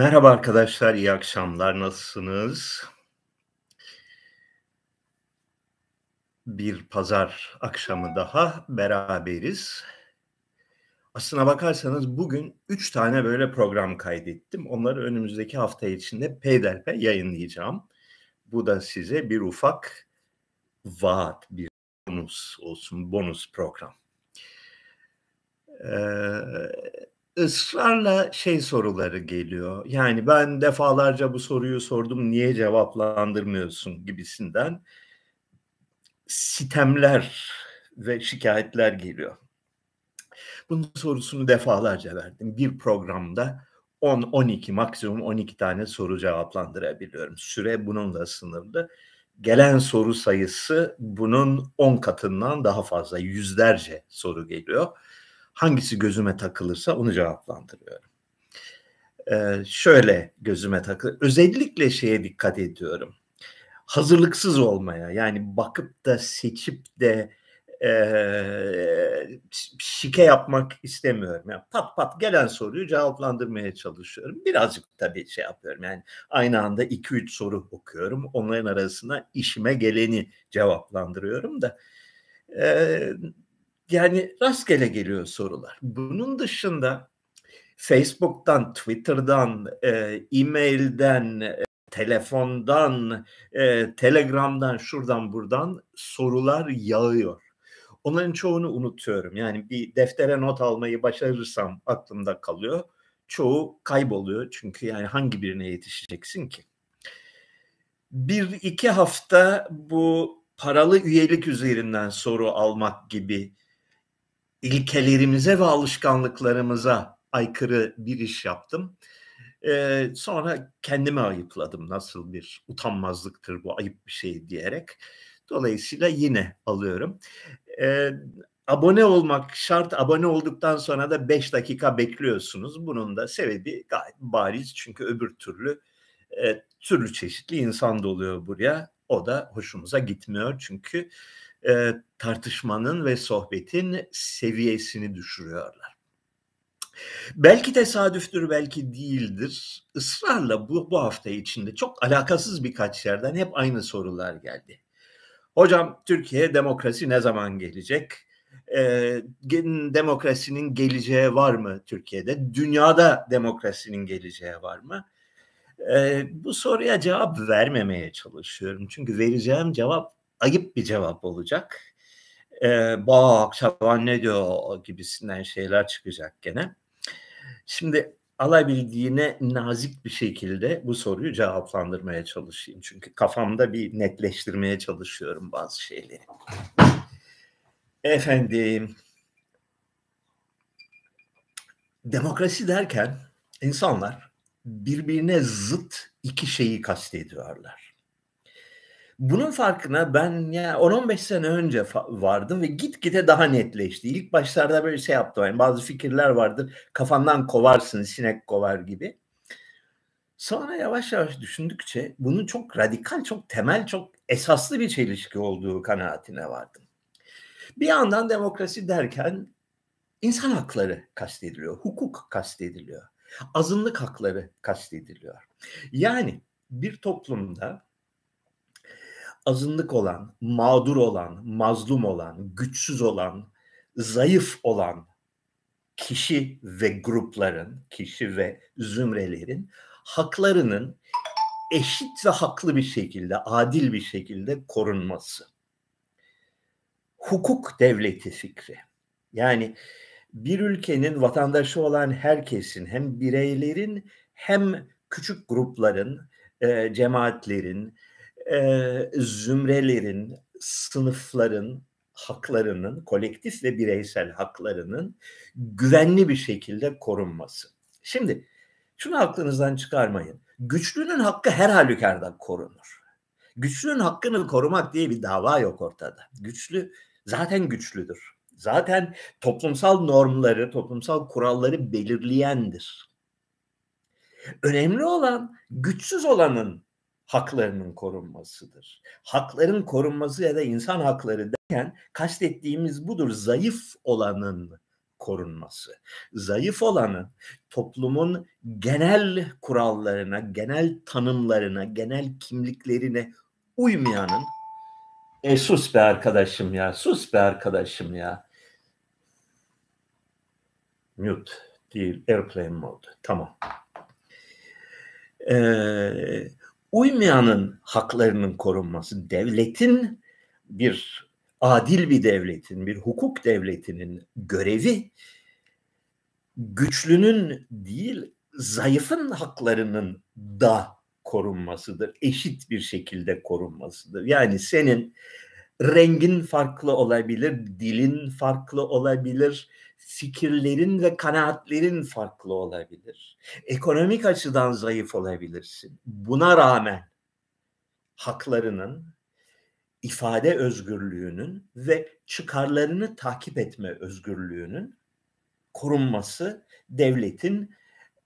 [0.00, 1.80] Merhaba arkadaşlar, iyi akşamlar.
[1.80, 2.84] Nasılsınız?
[6.46, 9.84] Bir pazar akşamı daha beraberiz.
[11.14, 14.66] Aslına bakarsanız bugün 3 tane böyle program kaydettim.
[14.66, 17.88] Onları önümüzdeki hafta içinde peyderpey yayınlayacağım.
[18.46, 20.08] Bu da size bir ufak
[20.84, 21.68] vaat, bir
[22.08, 23.94] bonus olsun, bonus program.
[25.84, 29.86] Ee, ısrarla şey soruları geliyor.
[29.86, 34.82] Yani ben defalarca bu soruyu sordum, niye cevaplandırmıyorsun gibisinden
[36.26, 37.50] sitemler
[37.96, 39.36] ve şikayetler geliyor.
[40.70, 42.56] Bunun sorusunu defalarca verdim.
[42.56, 43.64] Bir programda
[44.00, 47.34] 10-12 maksimum 12 tane soru cevaplandırabiliyorum.
[47.38, 48.88] Süre bununla sınırlı.
[49.40, 53.18] Gelen soru sayısı bunun 10 katından daha fazla.
[53.18, 54.86] Yüzlerce soru geliyor.
[55.54, 58.10] Hangisi gözüme takılırsa onu cevaplandırıyorum.
[59.32, 61.16] Ee, şöyle gözüme takılır.
[61.20, 63.14] Özellikle şeye dikkat ediyorum.
[63.86, 67.30] Hazırlıksız olmaya yani bakıp da seçip de
[67.84, 69.40] e,
[69.78, 71.50] şike yapmak istemiyorum.
[71.50, 74.44] Yani pat pat gelen soruyu cevaplandırmaya çalışıyorum.
[74.46, 78.30] Birazcık tabii şey yapıyorum yani aynı anda 2-3 soru okuyorum.
[78.32, 81.78] Onların arasında işime geleni cevaplandırıyorum da
[82.58, 83.12] e,
[83.90, 85.78] yani rastgele geliyor sorular.
[85.82, 87.10] Bunun dışında
[87.76, 97.42] Facebook'tan, Twitter'dan, e, e-mail'den, e, telefondan, e, Telegram'dan, şuradan buradan sorular yağıyor.
[98.04, 99.36] Onların çoğunu unutuyorum.
[99.36, 102.84] Yani bir deftere not almayı başarırsam aklımda kalıyor.
[103.28, 106.62] Çoğu kayboluyor çünkü yani hangi birine yetişeceksin ki?
[108.10, 113.54] Bir iki hafta bu paralı üyelik üzerinden soru almak gibi
[114.62, 118.96] ilkelerimize ve alışkanlıklarımıza aykırı bir iş yaptım.
[119.68, 124.88] Ee, sonra kendimi ayıpladım nasıl bir utanmazlıktır bu ayıp bir şey diyerek.
[125.50, 127.18] Dolayısıyla yine alıyorum.
[127.82, 128.10] Ee,
[128.66, 129.94] abone olmak şart.
[129.94, 132.86] Abone olduktan sonra da 5 dakika bekliyorsunuz.
[132.86, 134.74] Bunun da sebebi gayet bariz.
[134.74, 135.80] Çünkü öbür türlü
[136.44, 138.90] e, türlü çeşitli insan doluyor buraya.
[139.08, 140.58] O da hoşumuza gitmiyor.
[140.58, 141.10] Çünkü
[141.68, 145.96] e, tartışmanın ve sohbetin seviyesini düşürüyorlar.
[147.36, 149.84] Belki tesadüftür, belki değildir.
[149.94, 154.80] Israrla bu, bu hafta içinde çok alakasız birkaç yerden hep aynı sorular geldi.
[155.54, 158.12] Hocam Türkiye demokrasi ne zaman gelecek?
[158.76, 159.22] E,
[159.94, 162.54] demokrasinin geleceği var mı Türkiye'de?
[162.54, 165.04] Dünyada demokrasinin geleceği var mı?
[165.92, 168.86] E, bu soruya cevap vermemeye çalışıyorum.
[168.90, 171.80] Çünkü vereceğim cevap ayıp bir cevap olacak.
[172.62, 176.74] E, bak Şaban ne diyor gibisinden şeyler çıkacak gene.
[177.66, 182.80] Şimdi alabildiğine nazik bir şekilde bu soruyu cevaplandırmaya çalışayım.
[182.80, 186.22] Çünkü kafamda bir netleştirmeye çalışıyorum bazı şeyleri.
[188.04, 188.96] Efendim,
[192.04, 193.18] demokrasi derken
[193.62, 194.30] insanlar
[194.64, 197.89] birbirine zıt iki şeyi kastediyorlar.
[199.20, 204.08] Bunun farkına ben ya 10-15 sene önce vardım ve gitgide daha netleşti.
[204.08, 205.44] İlk başlarda böyle şey yaptım.
[205.44, 206.88] Yani bazı fikirler vardır.
[206.92, 209.18] Kafandan kovarsın, sinek kovar gibi.
[210.36, 216.48] Sonra yavaş yavaş düşündükçe bunun çok radikal, çok temel, çok esaslı bir çelişki olduğu kanaatine
[216.48, 216.82] vardım.
[217.76, 219.46] Bir yandan demokrasi derken
[220.22, 223.02] insan hakları kastediliyor, hukuk kastediliyor,
[223.54, 225.44] azınlık hakları kastediliyor.
[225.92, 227.89] Yani bir toplumda
[229.50, 233.52] azınlık olan, mağdur olan, mazlum olan, güçsüz olan,
[233.96, 235.06] zayıf olan
[235.96, 239.70] kişi ve grupların, kişi ve zümrelerin
[240.04, 241.00] haklarının
[241.72, 245.44] eşit ve haklı bir şekilde, adil bir şekilde korunması.
[247.18, 248.76] Hukuk devleti fikri.
[249.32, 249.76] Yani
[250.32, 256.30] bir ülkenin vatandaşı olan herkesin hem bireylerin hem küçük grupların,
[256.60, 257.94] e, cemaatlerin,
[258.50, 261.82] e, zümrelerin, sınıfların
[262.12, 265.16] haklarının, kolektif ve bireysel haklarının
[265.54, 267.68] güvenli bir şekilde korunması.
[268.02, 268.48] Şimdi
[268.96, 270.40] şunu aklınızdan çıkarmayın.
[270.58, 273.00] Güçlünün hakkı her halükarda korunur.
[273.56, 276.22] Güçlünün hakkını korumak diye bir dava yok ortada.
[276.40, 276.92] Güçlü
[277.26, 278.30] zaten güçlüdür.
[278.56, 283.10] Zaten toplumsal normları, toplumsal kuralları belirleyendir.
[284.62, 286.84] Önemli olan güçsüz olanın
[287.30, 289.02] haklarının korunmasıdır.
[289.22, 293.30] Hakların korunması ya da insan hakları derken kastettiğimiz budur.
[293.30, 294.80] Zayıf olanın
[295.18, 295.92] korunması.
[296.32, 297.30] Zayıf olanın
[297.70, 298.46] toplumun
[298.78, 303.32] genel kurallarına, genel tanımlarına, genel kimliklerine
[303.76, 304.42] uymayanın
[305.42, 308.46] e sus be arkadaşım ya, sus be arkadaşım ya.
[311.16, 311.52] Mute
[311.94, 313.06] değil, airplane mode.
[313.22, 313.58] Tamam.
[315.50, 316.59] Ee,
[316.92, 320.22] uymayanın haklarının korunması, devletin
[320.64, 325.10] bir adil bir devletin, bir hukuk devletinin görevi
[326.56, 330.88] güçlünün değil zayıfın haklarının da
[331.24, 332.10] korunmasıdır.
[332.22, 334.24] Eşit bir şekilde korunmasıdır.
[334.24, 335.14] Yani senin
[335.82, 339.68] rengin farklı olabilir, dilin farklı olabilir,
[340.02, 343.38] fikirlerin ve kanaatlerin farklı olabilir.
[343.66, 346.00] Ekonomik açıdan zayıf olabilirsin.
[346.06, 347.10] Buna rağmen
[348.16, 349.06] haklarının,
[350.02, 354.98] ifade özgürlüğünün ve çıkarlarını takip etme özgürlüğünün
[355.74, 357.74] korunması devletin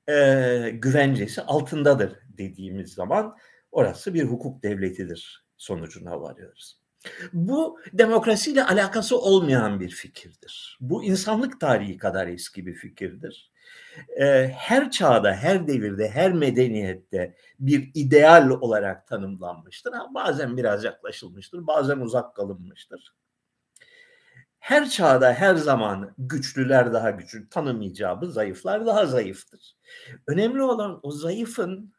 [0.08, 3.36] e, güvencesi altındadır dediğimiz zaman
[3.72, 6.83] orası bir hukuk devletidir sonucuna varıyoruz.
[7.32, 10.78] Bu demokrasiyle alakası olmayan bir fikirdir.
[10.80, 13.50] Bu insanlık tarihi kadar eski bir fikirdir.
[14.52, 19.92] Her çağda, her devirde, her medeniyette bir ideal olarak tanımlanmıştır.
[20.14, 23.14] Bazen biraz yaklaşılmıştır, bazen uzak kalınmıştır.
[24.58, 29.76] Her çağda, her zaman güçlüler daha güçlü, tanımayacağımız zayıflar daha zayıftır.
[30.26, 31.94] Önemli olan o zayıfın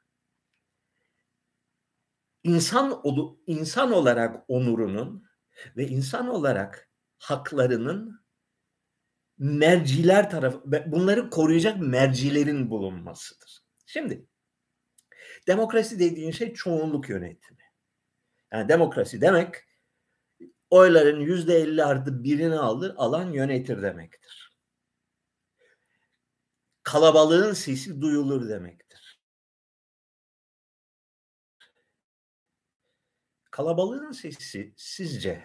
[2.45, 3.01] insan
[3.47, 5.25] insan olarak onurunun
[5.77, 8.25] ve insan olarak haklarının
[9.37, 10.61] merciler tarafı
[10.91, 13.63] bunları koruyacak mercilerin bulunmasıdır.
[13.85, 14.25] Şimdi
[15.47, 17.63] demokrasi dediğin şey çoğunluk yönetimi.
[18.51, 19.55] Yani demokrasi demek
[20.69, 24.55] oyların yüzde elli artı birini alır, alan yönetir demektir.
[26.83, 29.04] Kalabalığın sesi duyulur demektir.
[33.55, 35.43] Kalabalığın sesi sizce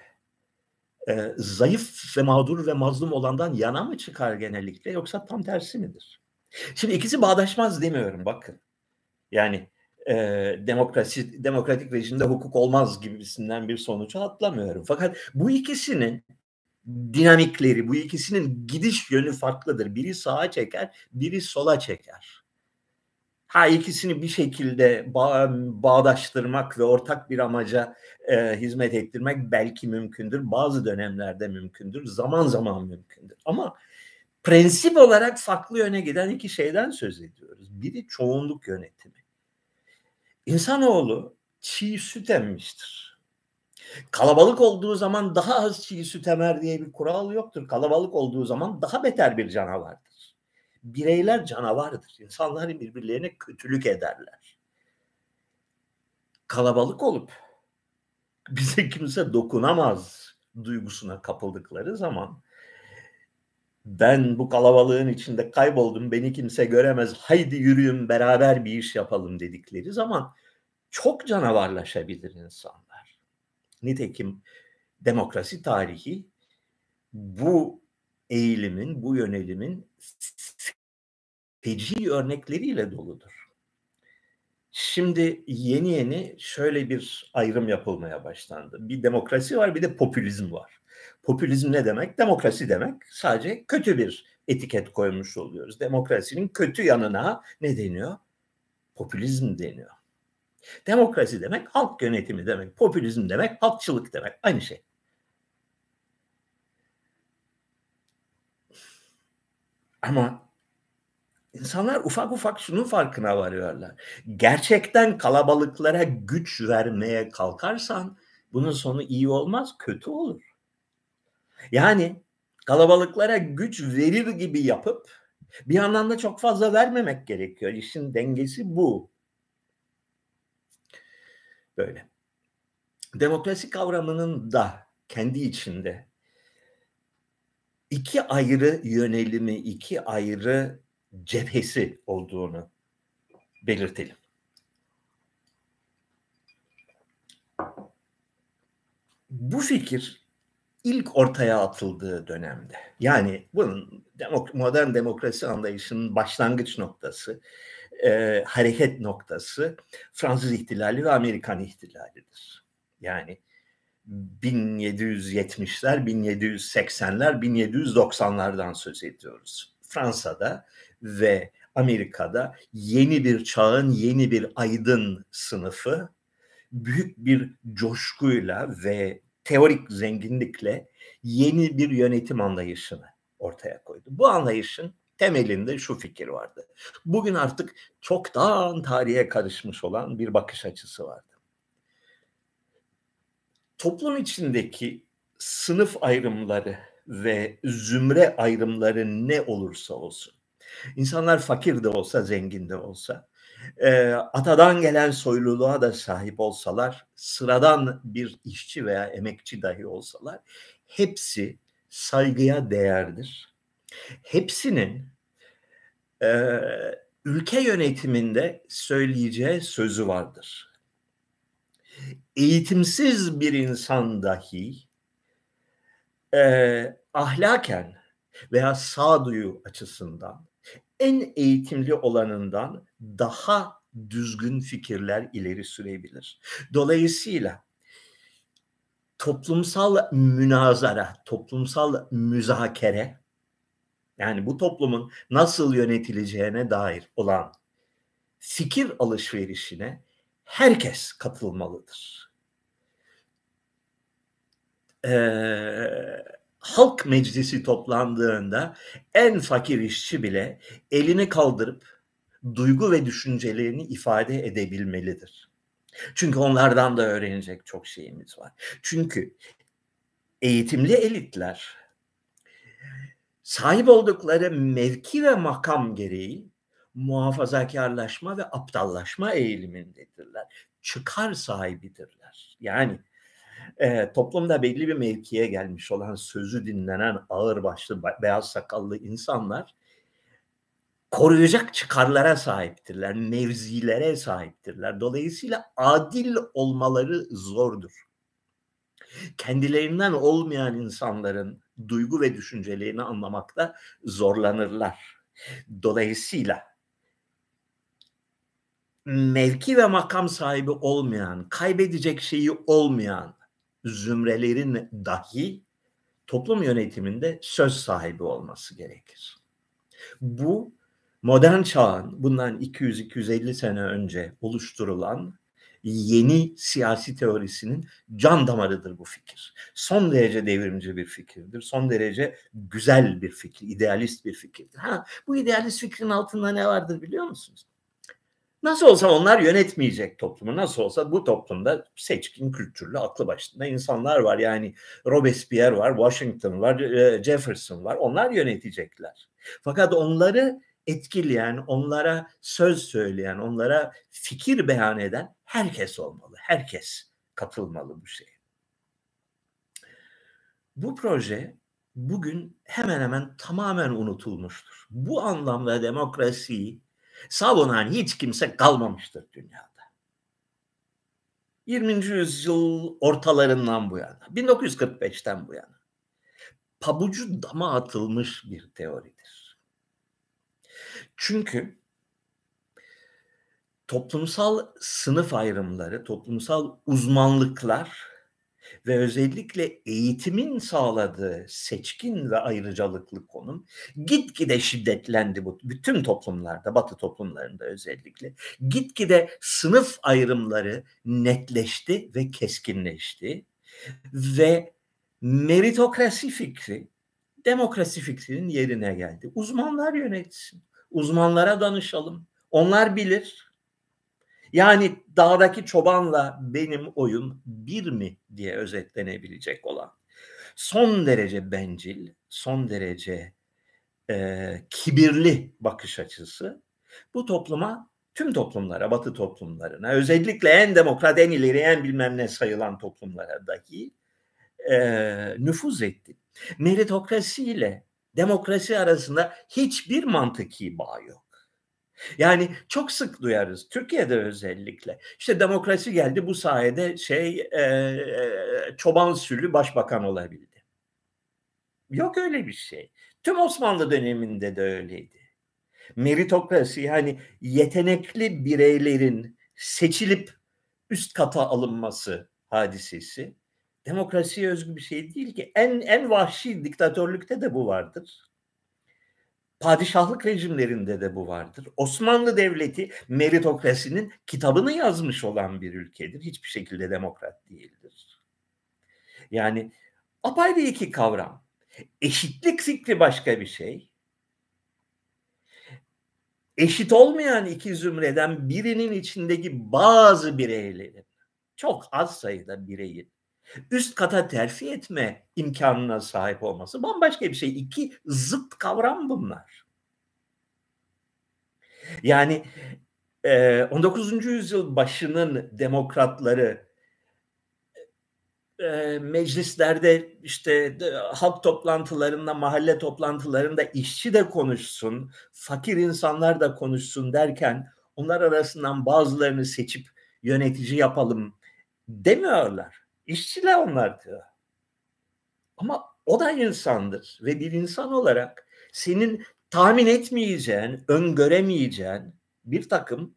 [1.09, 6.23] e, zayıf ve mağdur ve mazlum olandan yana mı çıkar genellikle yoksa tam tersi midir?
[6.75, 8.61] Şimdi ikisi bağdaşmaz demiyorum bakın.
[9.31, 9.71] Yani
[10.07, 10.15] e,
[10.67, 14.85] demokrasi demokratik rejimde hukuk olmaz gibisinden bir sonuca atlamıyorum.
[14.85, 16.25] Fakat bu ikisinin
[16.87, 19.95] dinamikleri, bu ikisinin gidiş yönü farklıdır.
[19.95, 22.40] Biri sağa çeker, biri sola çeker.
[23.51, 25.49] Ha ikisini bir şekilde bağ,
[25.83, 27.97] bağdaştırmak ve ortak bir amaca
[28.29, 30.51] e, hizmet ettirmek belki mümkündür.
[30.51, 32.07] Bazı dönemlerde mümkündür.
[32.07, 33.39] Zaman zaman mümkündür.
[33.45, 33.75] Ama
[34.45, 37.69] prensip olarak farklı yöne giden iki şeyden söz ediyoruz.
[37.71, 39.25] Biri çoğunluk yönetimi.
[40.47, 43.19] İnsanoğlu çiğ süt emmiştir.
[44.11, 47.69] Kalabalık olduğu zaman daha az çiğ süt emer diye bir kural yoktur.
[47.69, 50.10] Kalabalık olduğu zaman daha beter bir canavardır
[50.83, 52.17] bireyler canavardır.
[52.21, 54.59] İnsanlar birbirlerine kötülük ederler.
[56.47, 57.33] Kalabalık olup
[58.51, 60.31] bize kimse dokunamaz
[60.65, 62.43] duygusuna kapıldıkları zaman
[63.85, 69.93] ben bu kalabalığın içinde kayboldum beni kimse göremez haydi yürüyün beraber bir iş yapalım dedikleri
[69.93, 70.35] zaman
[70.91, 73.19] çok canavarlaşabilir insanlar.
[73.83, 74.43] Nitekim
[75.01, 76.27] demokrasi tarihi
[77.13, 77.83] bu
[78.31, 79.91] eğilimin, bu yönelimin
[81.61, 83.51] feci örnekleriyle doludur.
[84.73, 88.77] Şimdi yeni yeni şöyle bir ayrım yapılmaya başlandı.
[88.81, 90.81] Bir demokrasi var bir de popülizm var.
[91.23, 92.19] Popülizm ne demek?
[92.19, 92.95] Demokrasi demek.
[93.11, 95.81] Sadece kötü bir etiket koymuş oluyoruz.
[95.81, 98.17] Demokrasinin kötü yanına ne deniyor?
[98.95, 99.91] Popülizm deniyor.
[100.87, 102.77] Demokrasi demek halk yönetimi demek.
[102.77, 104.33] Popülizm demek halkçılık demek.
[104.43, 104.83] Aynı şey.
[110.03, 110.50] Ama
[111.53, 113.95] insanlar ufak ufak şunun farkına varıyorlar.
[114.37, 118.19] Gerçekten kalabalıklara güç vermeye kalkarsan
[118.53, 120.43] bunun sonu iyi olmaz, kötü olur.
[121.73, 122.23] Yani
[122.67, 125.11] kalabalıklara güç verir gibi yapıp
[125.67, 127.73] bir yandan da çok fazla vermemek gerekiyor.
[127.73, 129.11] İşin dengesi bu.
[131.77, 132.09] Böyle.
[133.15, 136.09] Demokrasi kavramının da kendi içinde
[137.91, 140.81] iki ayrı yönelimi, iki ayrı
[141.25, 142.71] cephesi olduğunu
[143.63, 144.17] belirtelim.
[149.31, 150.27] Bu fikir
[150.85, 157.41] ilk ortaya atıldığı dönemde yani bunun demok modern demokrasi anlayışının başlangıç noktası,
[158.05, 159.77] e, hareket noktası
[160.13, 162.65] Fransız ihtilali ve Amerikan ihtilalidir.
[163.01, 163.39] Yani
[164.43, 169.75] 1770'ler, 1780'ler, 1790'lardan söz ediyoruz.
[169.83, 170.67] Fransa'da
[171.03, 176.09] ve Amerika'da yeni bir çağın yeni bir aydın sınıfı
[176.73, 180.89] büyük bir coşkuyla ve teorik zenginlikle
[181.23, 183.07] yeni bir yönetim anlayışını
[183.39, 184.05] ortaya koydu.
[184.07, 186.67] Bu anlayışın temelinde şu fikir vardı.
[187.05, 191.27] Bugün artık çoktan tarihe karışmış olan bir bakış açısı vardı.
[193.79, 195.05] Toplum içindeki
[195.39, 200.35] sınıf ayrımları ve zümre ayrımları ne olursa olsun,
[200.97, 203.29] insanlar fakir de olsa, zengin de olsa,
[203.79, 210.39] e, atadan gelen soyluluğa da sahip olsalar, sıradan bir işçi veya emekçi dahi olsalar,
[210.87, 211.59] hepsi
[211.91, 213.55] saygıya değerdir.
[214.23, 215.09] Hepsinin
[216.23, 216.61] e,
[217.25, 220.73] ülke yönetiminde söyleyeceği sözü vardır.
[222.37, 224.89] Eğitimsiz bir insan dahi
[226.35, 227.95] e, ahlaken
[228.53, 230.50] veya sağduyu açısından
[231.01, 236.41] en eğitimli olanından daha düzgün fikirler ileri sürebilir.
[236.75, 237.65] Dolayısıyla
[239.19, 243.21] toplumsal münazara, toplumsal müzakere
[244.19, 247.53] yani bu toplumun nasıl yönetileceğine dair olan
[248.39, 250.05] fikir alışverişine
[250.45, 252.31] herkes katılmalıdır.
[255.05, 258.77] Ee, halk meclisi toplandığında
[259.15, 262.01] en fakir işçi bile elini kaldırıp
[262.55, 265.51] duygu ve düşüncelerini ifade edebilmelidir.
[266.15, 268.53] Çünkü onlardan da öğrenecek çok şeyimiz var.
[268.83, 269.37] Çünkü
[270.43, 271.77] eğitimli elitler
[273.43, 276.49] sahip oldukları mevki ve makam gereği
[276.95, 280.47] muhafazakarlaşma ve aptallaşma eğilimindedirler.
[280.83, 282.57] Çıkar sahibidirler.
[282.61, 283.01] Yani
[283.77, 289.75] e, toplumda belli bir mevkiye gelmiş olan sözü dinlenen ağır başlı beyaz sakallı insanlar
[291.11, 295.01] koruyacak çıkarlara sahiptirler, mevzilere sahiptirler.
[295.01, 298.07] Dolayısıyla adil olmaları zordur.
[299.39, 303.75] Kendilerinden olmayan insanların duygu ve düşüncelerini anlamakta
[304.05, 305.17] zorlanırlar.
[305.83, 306.63] Dolayısıyla
[309.05, 313.40] mevki ve makam sahibi olmayan, kaybedecek şeyi olmayan
[313.85, 315.63] zümrelerin dahi
[316.27, 319.37] toplum yönetiminde söz sahibi olması gerekir.
[320.21, 320.75] Bu
[321.23, 325.35] modern çağın bundan 200-250 sene önce oluşturulan
[325.83, 329.55] yeni siyasi teorisinin can damarıdır bu fikir.
[329.75, 331.61] Son derece devrimci bir fikirdir.
[331.61, 334.79] Son derece güzel bir fikir, idealist bir fikirdir.
[334.79, 337.67] Ha, bu idealist fikrin altında ne vardır biliyor musunuz?
[338.63, 340.57] Nasıl olsa onlar yönetmeyecek toplumu.
[340.57, 344.39] Nasıl olsa bu toplumda seçkin, kültürlü, aklı başında insanlar var.
[344.39, 344.75] Yani
[345.07, 346.79] Robespierre var, Washington var,
[347.23, 347.97] Jefferson var.
[347.97, 349.29] Onlar yönetecekler.
[349.63, 356.37] Fakat onları etkileyen, onlara söz söyleyen, onlara fikir beyan eden herkes olmalı.
[356.39, 358.41] Herkes katılmalı bu şeye.
[360.77, 361.57] Bu proje
[361.95, 364.87] bugün hemen hemen tamamen unutulmuştur.
[364.91, 366.81] Bu anlamda demokrasiyi
[367.29, 369.71] savunan hiç kimse kalmamıştır dünyada.
[371.67, 371.93] 20.
[371.93, 375.81] yüzyıl ortalarından bu yana, 1945'ten bu yana
[376.81, 379.59] pabucu dama atılmış bir teoridir.
[381.17, 381.81] Çünkü
[383.89, 388.10] toplumsal sınıf ayrımları, toplumsal uzmanlıklar
[388.87, 393.67] ve özellikle eğitimin sağladığı seçkin ve ayrıcalıklı konum
[394.07, 398.35] gitgide şiddetlendi bu bütün toplumlarda, batı toplumlarında özellikle.
[398.69, 403.45] Gitgide sınıf ayrımları netleşti ve keskinleşti
[404.15, 404.73] ve
[405.21, 406.89] meritokrasi fikri
[407.45, 409.33] demokrasi fikrinin yerine geldi.
[409.35, 410.63] Uzmanlar yönetsin.
[410.91, 412.27] Uzmanlara danışalım.
[412.51, 413.50] Onlar bilir.
[414.53, 419.93] Yani dağdaki çobanla benim oyun bir mi diye özetlenebilecek olan
[420.57, 423.33] son derece bencil, son derece
[424.11, 426.63] e, kibirli bakış açısı
[427.15, 432.79] bu topluma, tüm toplumlara, batı toplumlarına, özellikle en demokrat, en ileri, en bilmem ne sayılan
[432.79, 433.95] toplumlara dahi
[434.71, 434.77] e,
[435.39, 436.17] nüfuz etti.
[436.59, 441.30] Meritokrasi ile demokrasi arasında hiçbir mantıki bağ yok.
[442.19, 444.99] Yani çok sık duyarız Türkiye'de özellikle.
[445.19, 447.97] İşte demokrasi geldi bu sayede şey e,
[448.77, 450.65] çoban sülü başbakan olabildi.
[451.91, 452.93] Yok öyle bir şey.
[453.23, 455.21] Tüm Osmanlı döneminde de öyleydi.
[455.97, 460.31] Meritokrasi yani yetenekli bireylerin seçilip
[460.91, 463.35] üst kata alınması hadisesi
[463.87, 465.53] demokrasiye özgü bir şey değil ki.
[465.55, 468.30] En en vahşi diktatörlükte de bu vardır.
[469.61, 471.69] Padişahlık rejimlerinde de bu vardır.
[471.77, 476.21] Osmanlı Devleti meritokrasinin kitabını yazmış olan bir ülkedir.
[476.21, 478.21] Hiçbir şekilde demokrat değildir.
[479.31, 479.73] Yani
[480.23, 481.45] apayrı iki kavram.
[482.01, 483.91] Eşitlik fikri başka bir şey.
[486.57, 491.07] Eşit olmayan iki zümreden birinin içindeki bazı bireylerin,
[491.57, 493.13] çok az sayıda bireyin
[493.71, 497.49] üst kata terfi etme imkanına sahip olması bambaşka bir şey.
[497.61, 499.65] İki zıt kavram bunlar.
[502.03, 502.45] Yani
[503.71, 504.25] 19.
[504.25, 506.71] yüzyıl başının demokratları
[509.01, 510.79] meclislerde işte
[511.13, 519.45] halk toplantılarında, mahalle toplantılarında işçi de konuşsun, fakir insanlar da konuşsun derken onlar arasından bazılarını
[519.45, 519.89] seçip
[520.23, 521.35] yönetici yapalım
[521.89, 522.90] demiyorlar.
[523.11, 524.23] İşçiler onlar diyor.
[525.57, 532.15] Ama o da insandır ve bir insan olarak senin tahmin etmeyeceğin, öngöremeyeceğin
[532.45, 533.15] bir takım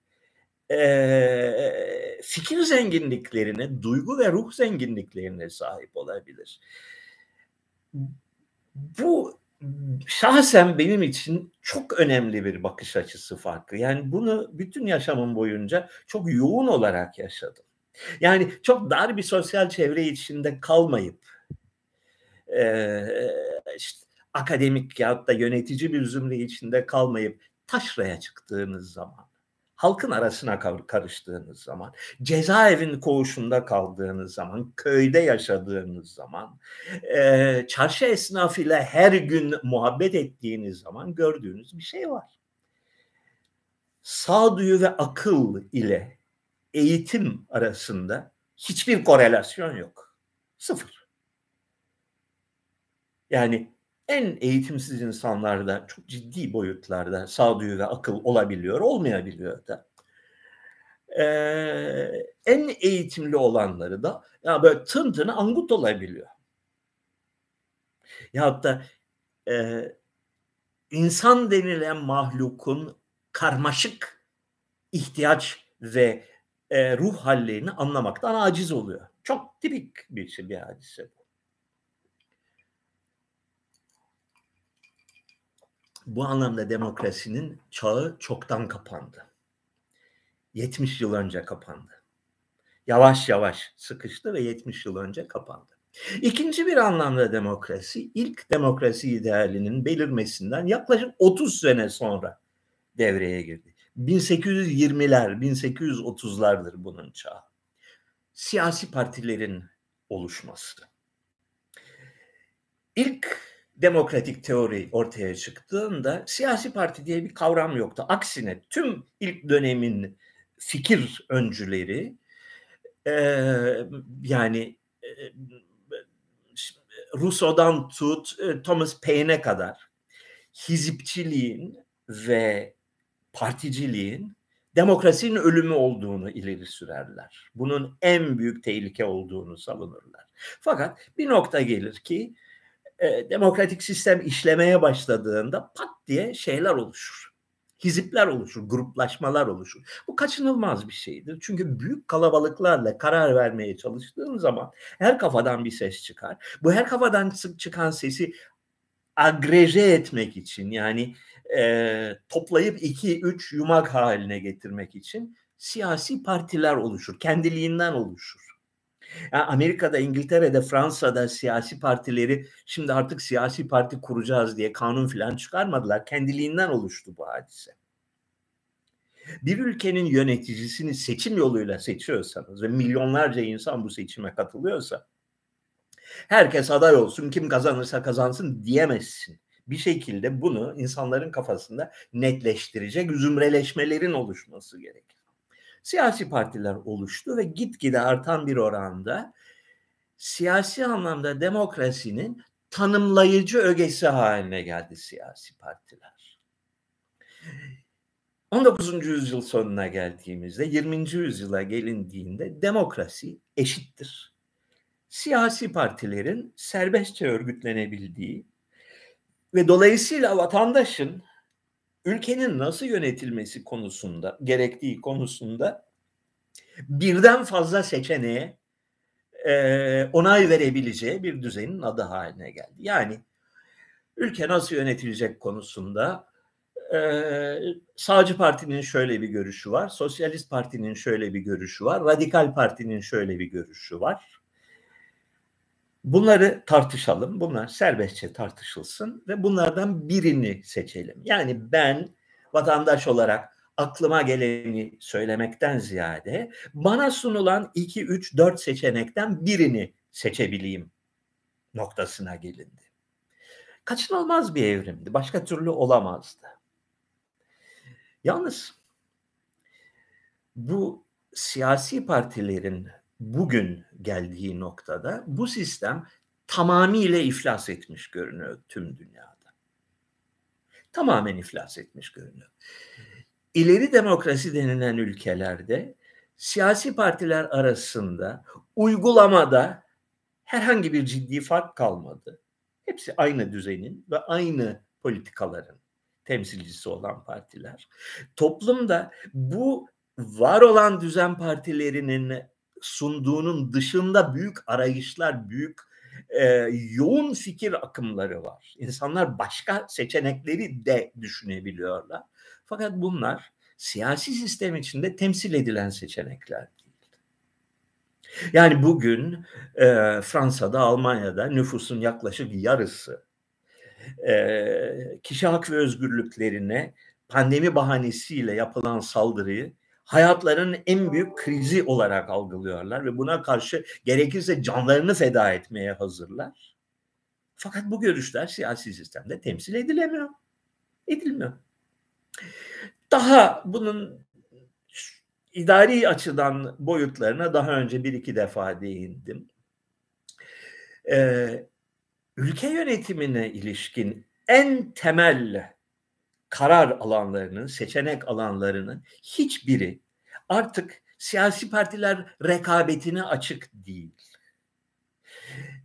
[0.71, 6.59] e, fikir zenginliklerine, duygu ve ruh zenginliklerine sahip olabilir.
[8.73, 9.39] Bu
[10.07, 13.77] şahsen benim için çok önemli bir bakış açısı farkı.
[13.77, 17.63] Yani bunu bütün yaşamım boyunca çok yoğun olarak yaşadım.
[18.19, 21.25] Yani çok dar bir sosyal çevre içinde kalmayıp
[22.47, 23.03] e,
[23.77, 29.33] işte akademik ya da yönetici bir zümre içinde kalmayıp taşraya çıktığınız zaman
[29.83, 36.59] halkın arasına karıştığınız zaman, cezaevin koğuşunda kaldığınız zaman, köyde yaşadığınız zaman,
[37.17, 42.39] e, çarşı esnafıyla her gün muhabbet ettiğiniz zaman gördüğünüz bir şey var.
[44.03, 46.17] Sağduyu ve akıl ile
[46.73, 50.17] eğitim arasında hiçbir korelasyon yok.
[50.57, 51.07] Sıfır.
[53.29, 53.75] Yani
[54.07, 59.87] en eğitimsiz insanlarda çok ciddi boyutlarda sağduyu ve akıl olabiliyor, olmayabiliyor da.
[61.19, 61.23] Ee,
[62.45, 66.27] en eğitimli olanları da ya böyle tın tın angut olabiliyor.
[68.33, 68.83] Ya da
[69.49, 69.85] e,
[70.91, 72.97] insan denilen mahlukun
[73.31, 74.25] karmaşık
[74.91, 76.32] ihtiyaç ve
[76.73, 79.07] e, ruh hallerini anlamaktan aciz oluyor.
[79.23, 81.23] Çok tipik bir şey bir hadise bu.
[86.05, 89.25] Bu anlamda demokrasinin çağı çoktan kapandı.
[90.53, 92.03] 70 yıl önce kapandı.
[92.87, 95.79] Yavaş yavaş sıkıştı ve 70 yıl önce kapandı.
[96.21, 102.41] İkinci bir anlamda demokrasi ilk demokrasi idealinin belirmesinden yaklaşık 30 sene sonra
[102.97, 103.72] devreye girdi.
[103.97, 107.41] 1820'ler, 1830'lardır bunun çağı.
[108.33, 109.63] Siyasi partilerin
[110.09, 110.81] oluşması.
[112.95, 113.41] İlk
[113.75, 118.05] demokratik teori ortaya çıktığında siyasi parti diye bir kavram yoktu.
[118.09, 120.17] Aksine tüm ilk dönemin
[120.57, 122.17] fikir öncüleri
[123.07, 123.13] e,
[124.23, 125.09] yani e,
[127.17, 129.89] Rousseau'dan tut Thomas Paine'e kadar
[130.69, 131.79] hizipçiliğin
[132.09, 132.75] ve
[133.33, 134.37] particiliğin
[134.75, 137.49] demokrasinin ölümü olduğunu ileri sürerler.
[137.55, 140.25] Bunun en büyük tehlike olduğunu savunurlar.
[140.61, 142.33] Fakat bir nokta gelir ki
[142.99, 147.33] e, demokratik sistem işlemeye başladığında pat diye şeyler oluşur.
[147.83, 149.81] Hizipler oluşur, gruplaşmalar oluşur.
[150.07, 151.37] Bu kaçınılmaz bir şeydir.
[151.41, 156.57] Çünkü büyük kalabalıklarla karar vermeye çalıştığın zaman her kafadan bir ses çıkar.
[156.63, 158.33] Bu her kafadan çıkan sesi
[159.15, 161.15] agreje etmek için yani
[161.57, 167.19] e, toplayıp iki üç yumak haline getirmek için siyasi partiler oluşur.
[167.19, 168.39] Kendiliğinden oluşur.
[169.31, 176.05] Yani Amerika'da, İngiltere'de, Fransa'da siyasi partileri şimdi artık siyasi parti kuracağız diye kanun filan çıkarmadılar.
[176.05, 177.75] Kendiliğinden oluştu bu hadise.
[179.41, 185.07] Bir ülkenin yöneticisini seçim yoluyla seçiyorsanız ve milyonlarca insan bu seçime katılıyorsa
[186.27, 189.42] herkes aday olsun kim kazanırsa kazansın diyemezsin.
[189.67, 195.23] Bir şekilde bunu insanların kafasında netleştirecek zümreleşmelerin oluşması gerekir
[195.83, 199.33] siyasi partiler oluştu ve gitgide artan bir oranda
[200.17, 206.39] siyasi anlamda demokrasinin tanımlayıcı ögesi haline geldi siyasi partiler.
[208.51, 209.05] 19.
[209.05, 211.11] yüzyıl sonuna geldiğimizde 20.
[211.11, 214.33] yüzyıla gelindiğinde demokrasi eşittir.
[215.09, 218.45] Siyasi partilerin serbestçe örgütlenebildiği
[219.53, 221.23] ve dolayısıyla vatandaşın
[222.05, 225.85] ülkenin nasıl yönetilmesi konusunda, gerektiği konusunda
[226.89, 228.57] birden fazla seçeneğe
[229.45, 232.73] e, onay verebileceği bir düzenin adı haline geldi.
[232.77, 233.21] Yani
[234.17, 236.27] ülke nasıl yönetilecek konusunda
[236.93, 236.99] e,
[237.95, 243.39] sağcı partinin şöyle bir görüşü var, sosyalist partinin şöyle bir görüşü var, radikal partinin şöyle
[243.39, 244.42] bir görüşü var.
[246.03, 251.21] Bunları tartışalım, bunlar serbestçe tartışılsın ve bunlardan birini seçelim.
[251.25, 252.15] Yani ben
[252.53, 260.91] vatandaş olarak aklıma geleni söylemekten ziyade bana sunulan 2, 3, 4 seçenekten birini seçebileyim
[261.73, 262.81] noktasına gelindi.
[263.85, 265.13] Kaçınılmaz bir evrimdi.
[265.13, 266.47] Başka türlü olamazdı.
[268.23, 268.75] Yalnız
[270.55, 276.07] bu siyasi partilerin bugün geldiği noktada bu sistem
[276.47, 279.33] tamamıyla iflas etmiş görünüyor tüm dünyada.
[280.91, 282.49] Tamamen iflas etmiş görünüyor.
[283.53, 285.95] İleri demokrasi denilen ülkelerde
[286.37, 288.43] siyasi partiler arasında
[288.75, 289.83] uygulamada
[290.43, 292.41] herhangi bir ciddi fark kalmadı.
[292.85, 295.79] Hepsi aynı düzenin ve aynı politikaların
[296.25, 297.89] temsilcisi olan partiler.
[298.35, 302.52] Toplumda bu var olan düzen partilerinin
[302.85, 305.79] sunduğunun dışında büyük arayışlar, büyük
[306.29, 306.45] e,
[306.91, 308.75] yoğun fikir akımları var.
[308.77, 312.21] İnsanlar başka seçenekleri de düşünebiliyorlar.
[312.65, 316.83] Fakat bunlar siyasi sistem içinde temsil edilen seçenekler değil.
[318.53, 319.85] Yani bugün e,
[320.21, 323.25] Fransa'da, Almanya'da nüfusun yaklaşık yarısı
[324.27, 326.93] e, kişi hak ve özgürlüklerine
[327.29, 329.73] pandemi bahanesiyle yapılan saldırıyı
[330.05, 336.75] hayatlarının en büyük krizi olarak algılıyorlar ve buna karşı gerekirse canlarını feda etmeye hazırlar.
[337.55, 340.29] Fakat bu görüşler siyasi sistemde temsil edilemiyor.
[341.07, 341.53] Edilmiyor.
[343.11, 344.25] Daha bunun
[345.53, 349.47] idari açıdan boyutlarına daha önce bir iki defa değindim.
[351.11, 351.65] Ee,
[352.37, 355.72] ülke yönetimine ilişkin en temel
[356.53, 359.99] karar alanlarının, seçenek alanlarının hiçbiri
[360.49, 364.15] artık siyasi partiler rekabetine açık değil.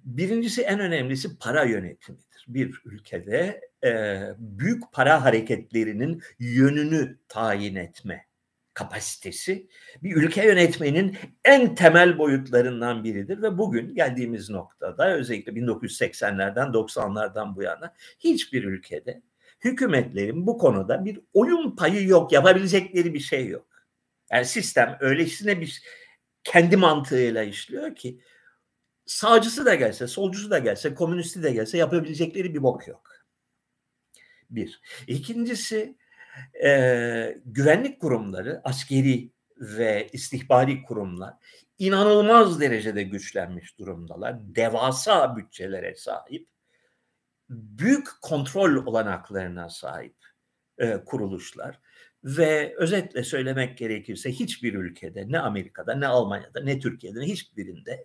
[0.04, 2.44] Birincisi en önemlisi para yönetimidir.
[2.48, 8.26] Bir ülkede e, büyük para hareketlerinin yönünü tayin etme
[8.74, 9.68] kapasitesi
[10.02, 17.62] bir ülke yönetmenin en temel boyutlarından biridir ve bugün geldiğimiz noktada özellikle 1980'lerden 90'lardan bu
[17.62, 19.22] yana hiçbir ülkede
[19.64, 23.66] hükümetlerin bu konuda bir oyun payı yok, yapabilecekleri bir şey yok.
[24.32, 25.82] Yani sistem öylesine bir
[26.44, 28.20] kendi mantığıyla işliyor ki
[29.06, 33.10] sağcısı da gelse, solcusu da gelse, komünisti de gelse yapabilecekleri bir bok yok.
[34.50, 34.80] Bir.
[35.06, 35.96] İkincisi
[36.64, 41.34] e, güvenlik kurumları, askeri ve istihbari kurumlar
[41.78, 44.36] inanılmaz derecede güçlenmiş durumdalar.
[44.40, 46.48] Devasa bütçelere sahip
[47.50, 50.16] büyük kontrol olanaklarına sahip
[50.78, 51.80] e, kuruluşlar
[52.24, 58.04] ve özetle söylemek gerekirse hiçbir ülkede ne Amerika'da ne Almanya'da ne Türkiye'de ne hiçbirinde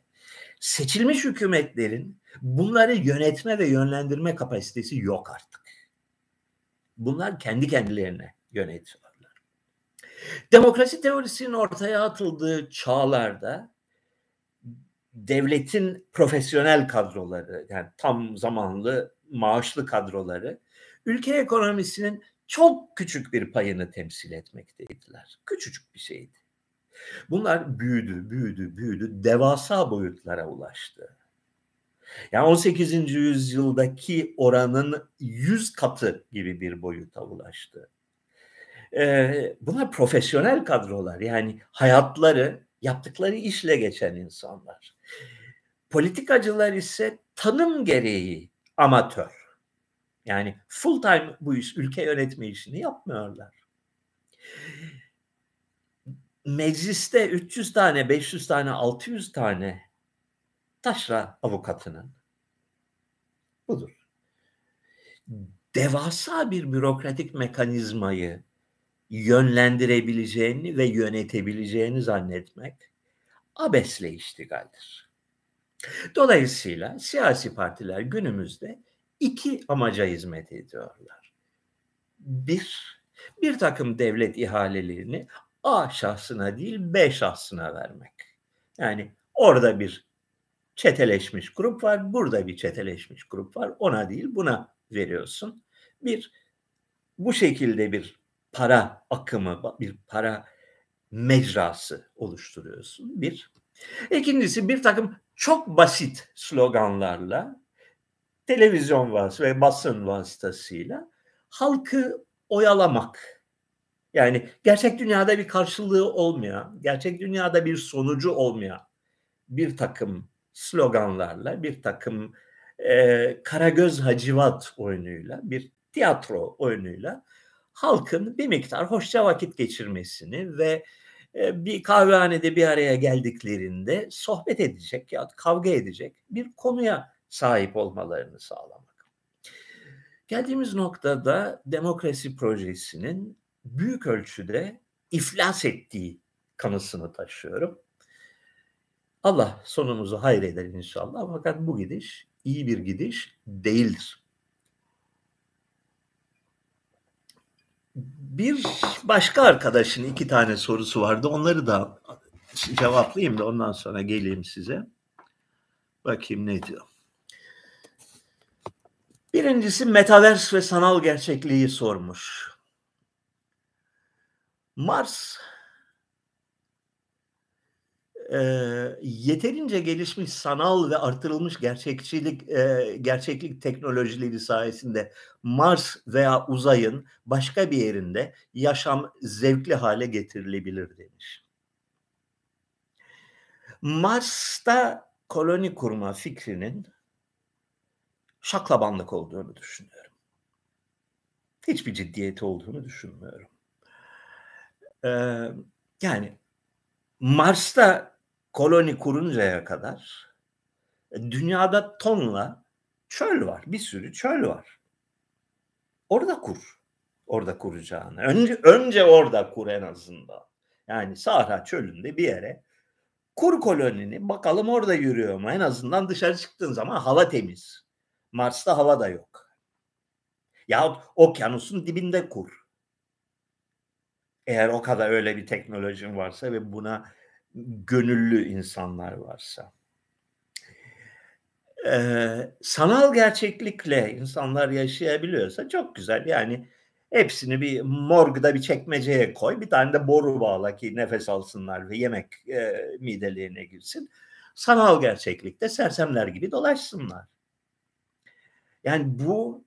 [0.59, 5.61] seçilmiş hükümetlerin bunları yönetme ve yönlendirme kapasitesi yok artık.
[6.97, 9.13] Bunlar kendi kendilerine yönetiyorlar.
[10.51, 13.73] Demokrasi teorisinin ortaya atıldığı çağlarda
[15.13, 20.59] devletin profesyonel kadroları yani tam zamanlı maaşlı kadroları
[21.05, 25.39] ülke ekonomisinin çok küçük bir payını temsil etmekteydiler.
[25.45, 26.37] Küçücük bir şeydi.
[27.29, 31.17] Bunlar büyüdü, büyüdü, büyüdü, devasa boyutlara ulaştı.
[32.31, 33.11] Yani 18.
[33.11, 37.89] yüzyıldaki oranın 100 katı gibi bir boyuta ulaştı.
[38.95, 44.95] Ee, bunlar profesyonel kadrolar yani hayatları yaptıkları işle geçen insanlar.
[45.89, 49.43] Politikacılar ise tanım gereği amatör.
[50.25, 53.59] Yani full time bu iş, ülke yönetme işini yapmıyorlar.
[56.45, 59.81] Mecliste 300 tane, 500 tane, 600 tane
[60.81, 62.15] taşra avukatının
[63.67, 64.07] budur.
[65.75, 68.43] Devasa bir bürokratik mekanizmayı
[69.09, 72.91] yönlendirebileceğini ve yönetebileceğini zannetmek
[73.55, 75.12] abesle iştigaldir.
[76.15, 78.83] Dolayısıyla siyasi partiler günümüzde
[79.19, 81.33] iki amaca hizmet ediyorlar.
[82.19, 82.97] Bir,
[83.41, 85.27] bir takım devlet ihalelerini
[85.63, 88.13] A şahsına değil B şahsına vermek.
[88.77, 90.07] Yani orada bir
[90.75, 93.73] çeteleşmiş grup var, burada bir çeteleşmiş grup var.
[93.79, 95.63] Ona değil buna veriyorsun.
[96.01, 96.31] Bir,
[97.17, 98.19] bu şekilde bir
[98.51, 100.45] para akımı, bir para
[101.11, 103.21] mecrası oluşturuyorsun.
[103.21, 103.51] Bir.
[104.11, 107.61] İkincisi bir takım çok basit sloganlarla
[108.45, 111.11] televizyon vasıtasıyla ve basın vasıtasıyla
[111.49, 113.43] halkı oyalamak.
[114.13, 118.81] Yani gerçek dünyada bir karşılığı olmayan, gerçek dünyada bir sonucu olmayan
[119.49, 122.33] bir takım sloganlarla, bir takım
[122.79, 127.23] e, Karagöz Hacivat oyunuyla, bir tiyatro oyunuyla
[127.73, 130.85] halkın bir miktar hoşça vakit geçirmesini ve
[131.35, 139.07] bir kahvehanede bir araya geldiklerinde sohbet edecek ya kavga edecek bir konuya sahip olmalarını sağlamak.
[140.27, 144.79] Geldiğimiz noktada demokrasi projesinin büyük ölçüde
[145.11, 146.21] iflas ettiği
[146.57, 147.79] kanısını taşıyorum.
[149.23, 154.22] Allah sonumuzu hayreder inşallah fakat bu gidiş iyi bir gidiş değildir.
[157.95, 158.63] Bir
[159.03, 161.27] başka arkadaşın iki tane sorusu vardı.
[161.27, 161.99] Onları da
[162.79, 164.87] cevaplayayım da ondan sonra geleyim size.
[166.05, 166.81] Bakayım ne diyor.
[169.33, 172.51] Birincisi Metaverse ve sanal gerçekliği sormuş.
[174.75, 175.37] Mars
[178.31, 178.39] e,
[179.01, 187.77] yeterince gelişmiş sanal ve artırılmış gerçekçilik e, gerçeklik teknolojileri sayesinde Mars veya uzayın başka bir
[187.77, 191.45] yerinde yaşam zevkli hale getirilebilir demiş.
[193.81, 196.87] Mars'ta koloni kurma fikrinin
[198.41, 200.11] şaklabanlık olduğunu düşünüyorum.
[201.67, 203.47] Hiçbir ciddiyeti olduğunu düşünmüyorum.
[205.05, 205.09] Ee,
[206.01, 206.37] yani
[207.19, 208.12] Mars'ta
[208.53, 210.29] koloni kuruncaya kadar
[211.11, 212.65] dünyada tonla
[213.09, 213.63] çöl var.
[213.67, 214.79] Bir sürü çöl var.
[216.09, 216.79] Orada kur.
[217.25, 218.21] Orada kuracağını.
[218.21, 220.43] Önce, önce orada kur en azından.
[220.87, 222.63] Yani Sahra çölünde bir yere
[223.35, 225.51] kur kolonini bakalım orada yürüyor mu?
[225.51, 227.85] En azından dışarı çıktığın zaman hava temiz.
[228.31, 229.47] Mars'ta hava da yok.
[230.67, 232.63] Yahut okyanusun dibinde kur.
[234.47, 237.13] Eğer o kadar öyle bir teknolojin varsa ve buna
[237.55, 239.73] gönüllü insanlar varsa.
[241.85, 246.25] Ee, sanal gerçeklikle insanlar yaşayabiliyorsa çok güzel.
[246.25, 246.67] Yani
[247.11, 249.61] hepsini bir morgda bir çekmeceye koy.
[249.61, 254.09] Bir tane de boru bağla ki nefes alsınlar ve yemek e, midelerine girsin.
[254.55, 257.25] Sanal gerçeklikte sersemler gibi dolaşsınlar.
[258.83, 259.65] Yani bu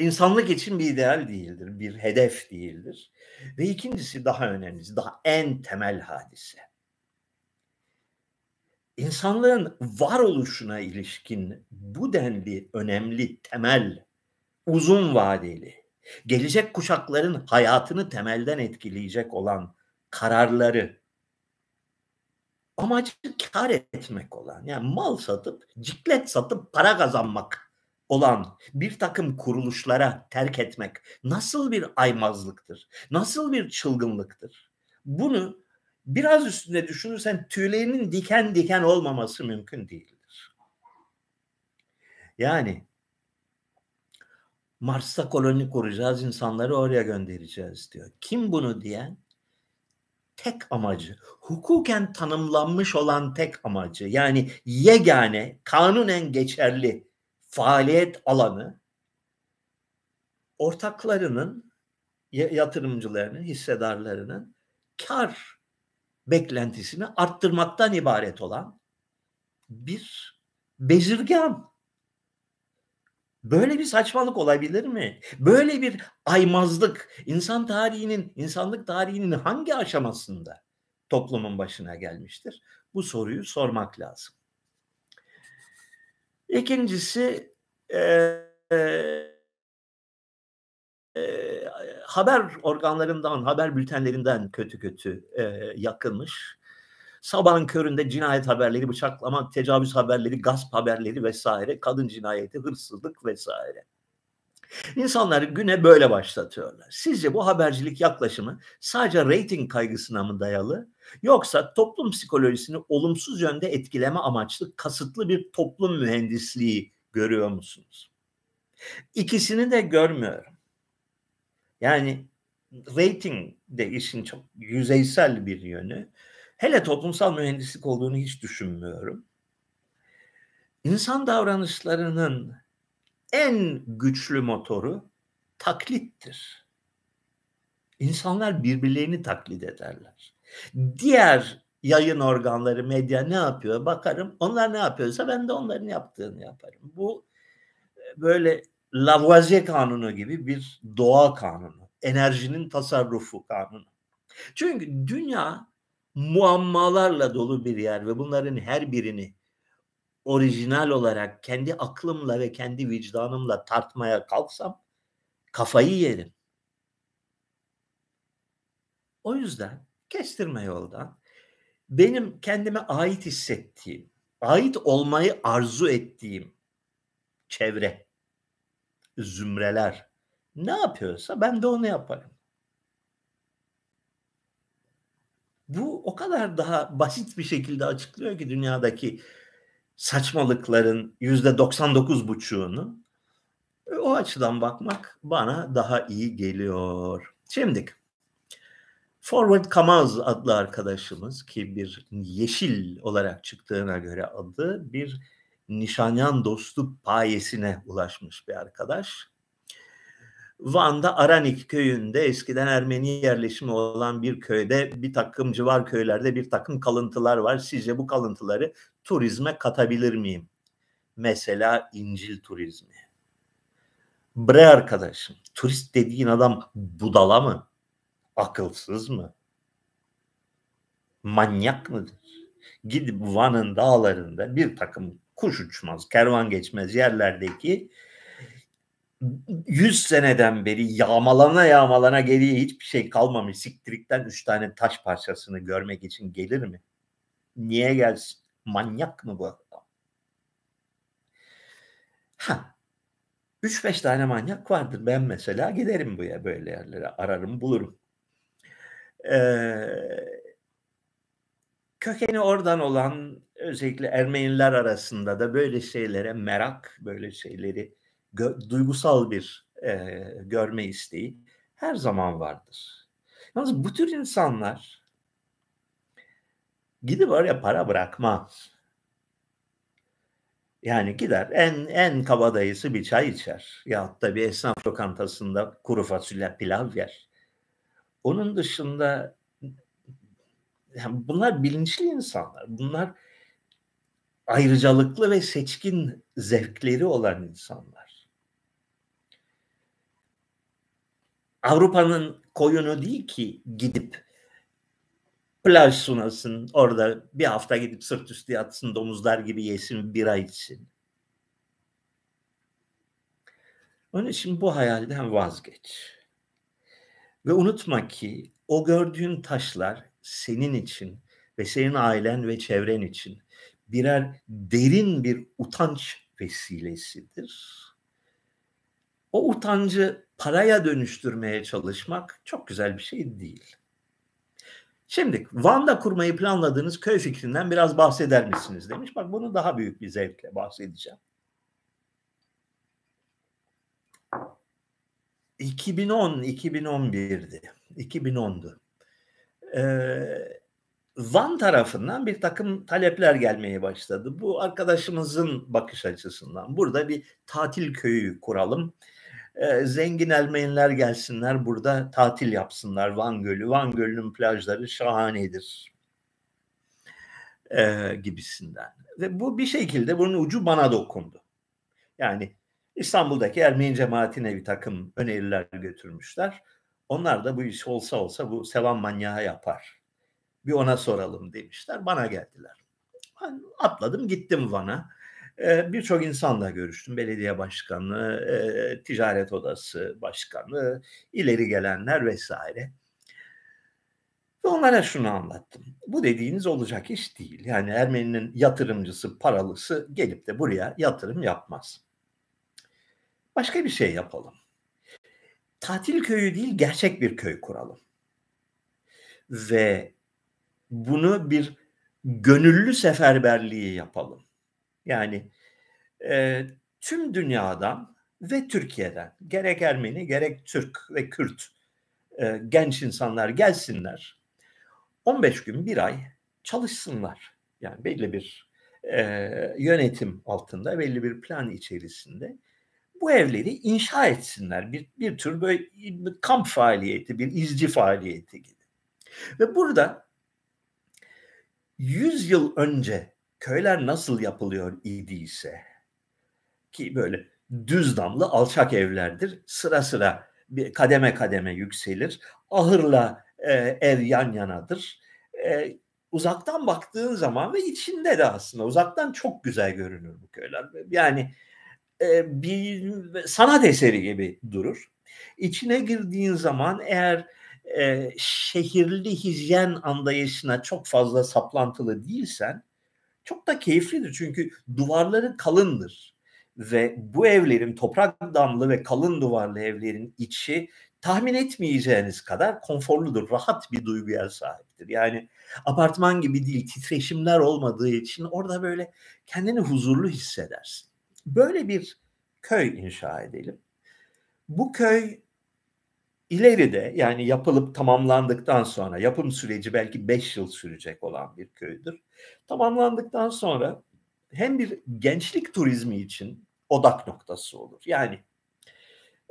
[0.00, 3.12] insanlık için bir ideal değildir, bir hedef değildir.
[3.58, 6.58] Ve ikincisi daha önemlisi, daha en temel hadise.
[8.96, 14.04] İnsanlığın varoluşuna ilişkin bu denli önemli, temel,
[14.66, 15.84] uzun vadeli,
[16.26, 19.74] gelecek kuşakların hayatını temelden etkileyecek olan
[20.10, 21.00] kararları
[22.76, 23.12] amacı
[23.52, 27.69] kar etmek olan yani mal satıp ciklet satıp para kazanmak
[28.10, 32.88] olan bir takım kuruluşlara terk etmek nasıl bir aymazlıktır?
[33.10, 34.70] Nasıl bir çılgınlıktır?
[35.04, 35.64] Bunu
[36.06, 40.56] biraz üstünde düşünürsen tüylerinin diken diken olmaması mümkün değildir.
[42.38, 42.86] Yani
[44.80, 48.10] Mars'ta koloni kuracağız, insanları oraya göndereceğiz diyor.
[48.20, 49.16] Kim bunu diyen?
[50.36, 57.09] Tek amacı, hukuken tanımlanmış olan tek amacı yani yegane, kanunen geçerli
[57.50, 58.80] faaliyet alanı
[60.58, 61.72] ortaklarının,
[62.32, 64.56] yatırımcılarının, hissedarlarının
[65.06, 65.58] kar
[66.26, 68.80] beklentisini arttırmaktan ibaret olan
[69.68, 70.34] bir
[70.78, 71.70] bezirgan.
[73.44, 75.20] Böyle bir saçmalık olabilir mi?
[75.38, 80.62] Böyle bir aymazlık insan tarihinin, insanlık tarihinin hangi aşamasında
[81.08, 82.62] toplumun başına gelmiştir?
[82.94, 84.34] Bu soruyu sormak lazım.
[86.50, 87.54] İkincisi
[87.94, 88.00] e,
[88.72, 88.76] e,
[92.02, 95.42] haber organlarından, haber bültenlerinden kötü kötü e,
[95.76, 96.58] yakılmış.
[97.22, 103.84] Sabahın köründe cinayet haberleri, bıçaklama, tecavüz haberleri, gasp haberleri vesaire, kadın cinayeti, hırsızlık vesaire.
[104.96, 106.86] İnsanlar güne böyle başlatıyorlar.
[106.90, 110.88] Sizce bu habercilik yaklaşımı sadece reyting kaygısına mı dayalı
[111.22, 118.10] yoksa toplum psikolojisini olumsuz yönde etkileme amaçlı kasıtlı bir toplum mühendisliği görüyor musunuz?
[119.14, 120.54] İkisini de görmüyorum.
[121.80, 122.26] Yani
[122.72, 126.08] rating de işin çok yüzeysel bir yönü.
[126.56, 129.24] Hele toplumsal mühendislik olduğunu hiç düşünmüyorum.
[130.84, 132.56] İnsan davranışlarının
[133.32, 135.10] en güçlü motoru
[135.58, 136.66] taklittir.
[137.98, 140.34] İnsanlar birbirlerini taklit ederler.
[140.98, 144.36] Diğer yayın organları, medya ne yapıyor bakarım.
[144.40, 146.80] Onlar ne yapıyorsa ben de onların yaptığını yaparım.
[146.82, 147.26] Bu
[147.96, 148.62] e, böyle
[148.94, 151.90] Lavoisier kanunu gibi bir doğa kanunu.
[152.02, 153.86] Enerjinin tasarrufu kanunu.
[154.54, 155.66] Çünkü dünya
[156.14, 159.34] muammalarla dolu bir yer ve bunların her birini
[160.30, 164.82] orijinal olarak kendi aklımla ve kendi vicdanımla tartmaya kalksam
[165.52, 166.34] kafayı yerim.
[169.24, 171.18] O yüzden kestirme yoldan
[171.88, 176.54] benim kendime ait hissettiğim, ait olmayı arzu ettiğim
[177.48, 178.06] çevre,
[179.18, 180.08] zümreler
[180.56, 182.30] ne yapıyorsa ben de onu yaparım.
[185.68, 189.20] Bu o kadar daha basit bir şekilde açıklıyor ki dünyadaki
[190.00, 192.96] saçmalıkların yüzde 99 buçuğunu.
[194.00, 197.34] O açıdan bakmak bana daha iyi geliyor.
[197.48, 197.84] Şimdi
[199.20, 205.20] Forward Kamaz adlı arkadaşımız ki bir yeşil olarak çıktığına göre adı bir
[205.68, 209.30] Nişanyan dostu payesine ulaşmış bir arkadaş.
[210.60, 216.80] Van'da Aranik köyünde eskiden Ermeni yerleşimi olan bir köyde bir takım civar köylerde bir takım
[216.80, 217.58] kalıntılar var.
[217.58, 218.72] Sizce bu kalıntıları
[219.04, 220.48] turizme katabilir miyim?
[221.16, 222.94] Mesela İncil turizmi.
[224.36, 227.68] Bre arkadaşım, turist dediğin adam budala mı?
[228.36, 229.34] Akılsız mı?
[231.22, 232.14] Manyak mıdır?
[232.84, 237.90] Gidip Van'ın dağlarında bir takım kuş uçmaz, kervan geçmez yerlerdeki
[239.66, 246.04] 100 seneden beri yağmalana yağmalana geriye hiçbir şey kalmamış siktirikten 3 tane taş parçasını görmek
[246.04, 246.82] için gelir mi?
[247.56, 248.39] Niye gelsin?
[248.64, 249.86] Manyak mı bu adam?
[252.36, 252.74] Ha.
[253.62, 255.06] 3-5 tane manyak vardır.
[255.06, 257.08] Ben mesela giderim bu ya böyle yerlere.
[257.08, 258.00] Ararım bulurum.
[259.24, 260.40] Ee,
[262.00, 267.94] kökeni oradan olan özellikle Ermeniler arasında da böyle şeylere merak, böyle şeyleri
[268.34, 271.38] gö- duygusal bir e, görme isteği
[271.74, 273.08] her zaman vardır.
[273.56, 274.99] Yalnız bu tür insanlar
[277.02, 278.70] gidip oraya para bırakmaz.
[280.82, 283.82] Yani gider en en kabadayısı bir çay içer.
[283.86, 287.28] Ya da bir esnaf lokantasında kuru fasulye pilav yer.
[288.24, 289.36] Onun dışında
[290.94, 292.64] yani bunlar bilinçli insanlar.
[292.68, 293.10] Bunlar
[294.46, 298.28] ayrıcalıklı ve seçkin zevkleri olan insanlar.
[301.62, 304.29] Avrupa'nın koyunu değil ki gidip
[305.64, 310.88] plaj sunasın, orada bir hafta gidip sırt üstü yatsın, domuzlar gibi yesin, bira içsin.
[314.12, 316.16] Onun için bu hayalden vazgeç.
[317.46, 321.20] Ve unutma ki o gördüğün taşlar senin için
[321.58, 323.42] ve senin ailen ve çevren için
[323.88, 327.76] birer derin bir utanç vesilesidir.
[329.32, 333.76] O utancı paraya dönüştürmeye çalışmak çok güzel bir şey değil.
[335.12, 339.16] Şimdi Van'da kurmayı planladığınız köy fikrinden biraz bahseder misiniz demiş.
[339.16, 341.18] Bak bunu daha büyük bir zevkle bahsedeceğim.
[345.58, 347.62] 2010 2011'di.
[347.96, 348.80] 2010'du.
[349.76, 350.60] Ee,
[351.16, 354.38] Van tarafından bir takım talepler gelmeye başladı.
[354.40, 356.76] Bu arkadaşımızın bakış açısından.
[356.76, 358.94] Burada bir tatil köyü kuralım
[359.54, 363.68] e, zengin Ermeniler gelsinler burada tatil yapsınlar Van Gölü.
[363.68, 365.92] Van Gölü'nün plajları şahanedir
[367.70, 368.92] e, gibisinden.
[369.18, 371.42] Ve bu bir şekilde bunun ucu bana dokundu.
[372.18, 372.56] Yani
[372.94, 376.62] İstanbul'daki Ermeni cemaatine bir takım öneriler götürmüşler.
[377.08, 380.00] Onlar da bu iş olsa olsa bu sevan manyağı yapar.
[380.66, 382.06] Bir ona soralım demişler.
[382.06, 382.76] Bana geldiler.
[383.42, 385.10] Ben atladım gittim Van'a
[385.92, 387.16] birçok insanla görüştüm.
[387.16, 388.44] Belediye başkanı,
[389.04, 392.92] ticaret odası başkanı, ileri gelenler vesaire.
[394.64, 395.84] Ve onlara şunu anlattım.
[396.06, 397.64] Bu dediğiniz olacak iş değil.
[397.64, 402.04] Yani Ermeni'nin yatırımcısı, paralısı gelip de buraya yatırım yapmaz.
[403.56, 404.54] Başka bir şey yapalım.
[405.80, 408.00] Tatil köyü değil, gerçek bir köy kuralım.
[409.50, 410.14] Ve
[410.90, 411.74] bunu bir
[412.24, 414.49] gönüllü seferberliği yapalım.
[415.06, 415.50] Yani
[416.28, 416.66] e,
[417.00, 421.66] tüm dünyadan ve Türkiye'den gerek Ermeni gerek Türk ve Kürt
[422.40, 424.40] e, genç insanlar gelsinler.
[425.24, 426.16] 15 gün bir ay
[426.62, 427.54] çalışsınlar.
[427.80, 428.70] Yani belli bir
[429.02, 429.22] e,
[429.78, 432.58] yönetim altında belli bir plan içerisinde
[433.20, 434.92] bu evleri inşa etsinler.
[434.92, 438.80] Bir, bir tür böyle bir kamp faaliyeti, bir izci faaliyeti gibi.
[439.60, 440.28] Ve burada
[441.98, 445.80] 100 yıl önce köyler nasıl yapılıyor idiyse
[446.92, 447.48] ki böyle
[447.86, 449.62] düz damlı alçak evlerdir.
[449.66, 452.40] Sıra sıra bir kademe kademe yükselir.
[452.70, 455.20] Ahırla e, ev yan yanadır.
[455.66, 455.98] E,
[456.32, 460.84] uzaktan baktığın zaman ve içinde de aslında uzaktan çok güzel görünür bu köyler.
[461.10, 461.54] Yani
[462.22, 463.14] e, bir
[463.46, 465.10] sanat eseri gibi durur.
[465.56, 467.46] İçine girdiğin zaman eğer
[467.98, 472.82] e, şehirli hijyen anlayışına çok fazla saplantılı değilsen
[473.44, 474.32] çok da keyiflidir.
[474.32, 476.34] Çünkü duvarları kalındır
[476.76, 483.92] ve bu evlerin toprak damlı ve kalın duvarlı evlerin içi tahmin etmeyeceğiniz kadar konforludur, rahat
[483.92, 485.08] bir duyguya sahiptir.
[485.08, 485.48] Yani
[485.84, 489.12] apartman gibi değil, titreşimler olmadığı için orada böyle
[489.46, 491.08] kendini huzurlu hissedersin.
[491.46, 492.18] Böyle bir
[492.62, 493.78] köy inşa edelim.
[494.68, 495.40] Bu köy
[496.50, 502.22] ileride yani yapılıp tamamlandıktan sonra yapım süreci belki 5 yıl sürecek olan bir köydür.
[502.66, 504.02] Tamamlandıktan sonra
[504.52, 508.02] hem bir gençlik turizmi için odak noktası olur.
[508.06, 508.38] Yani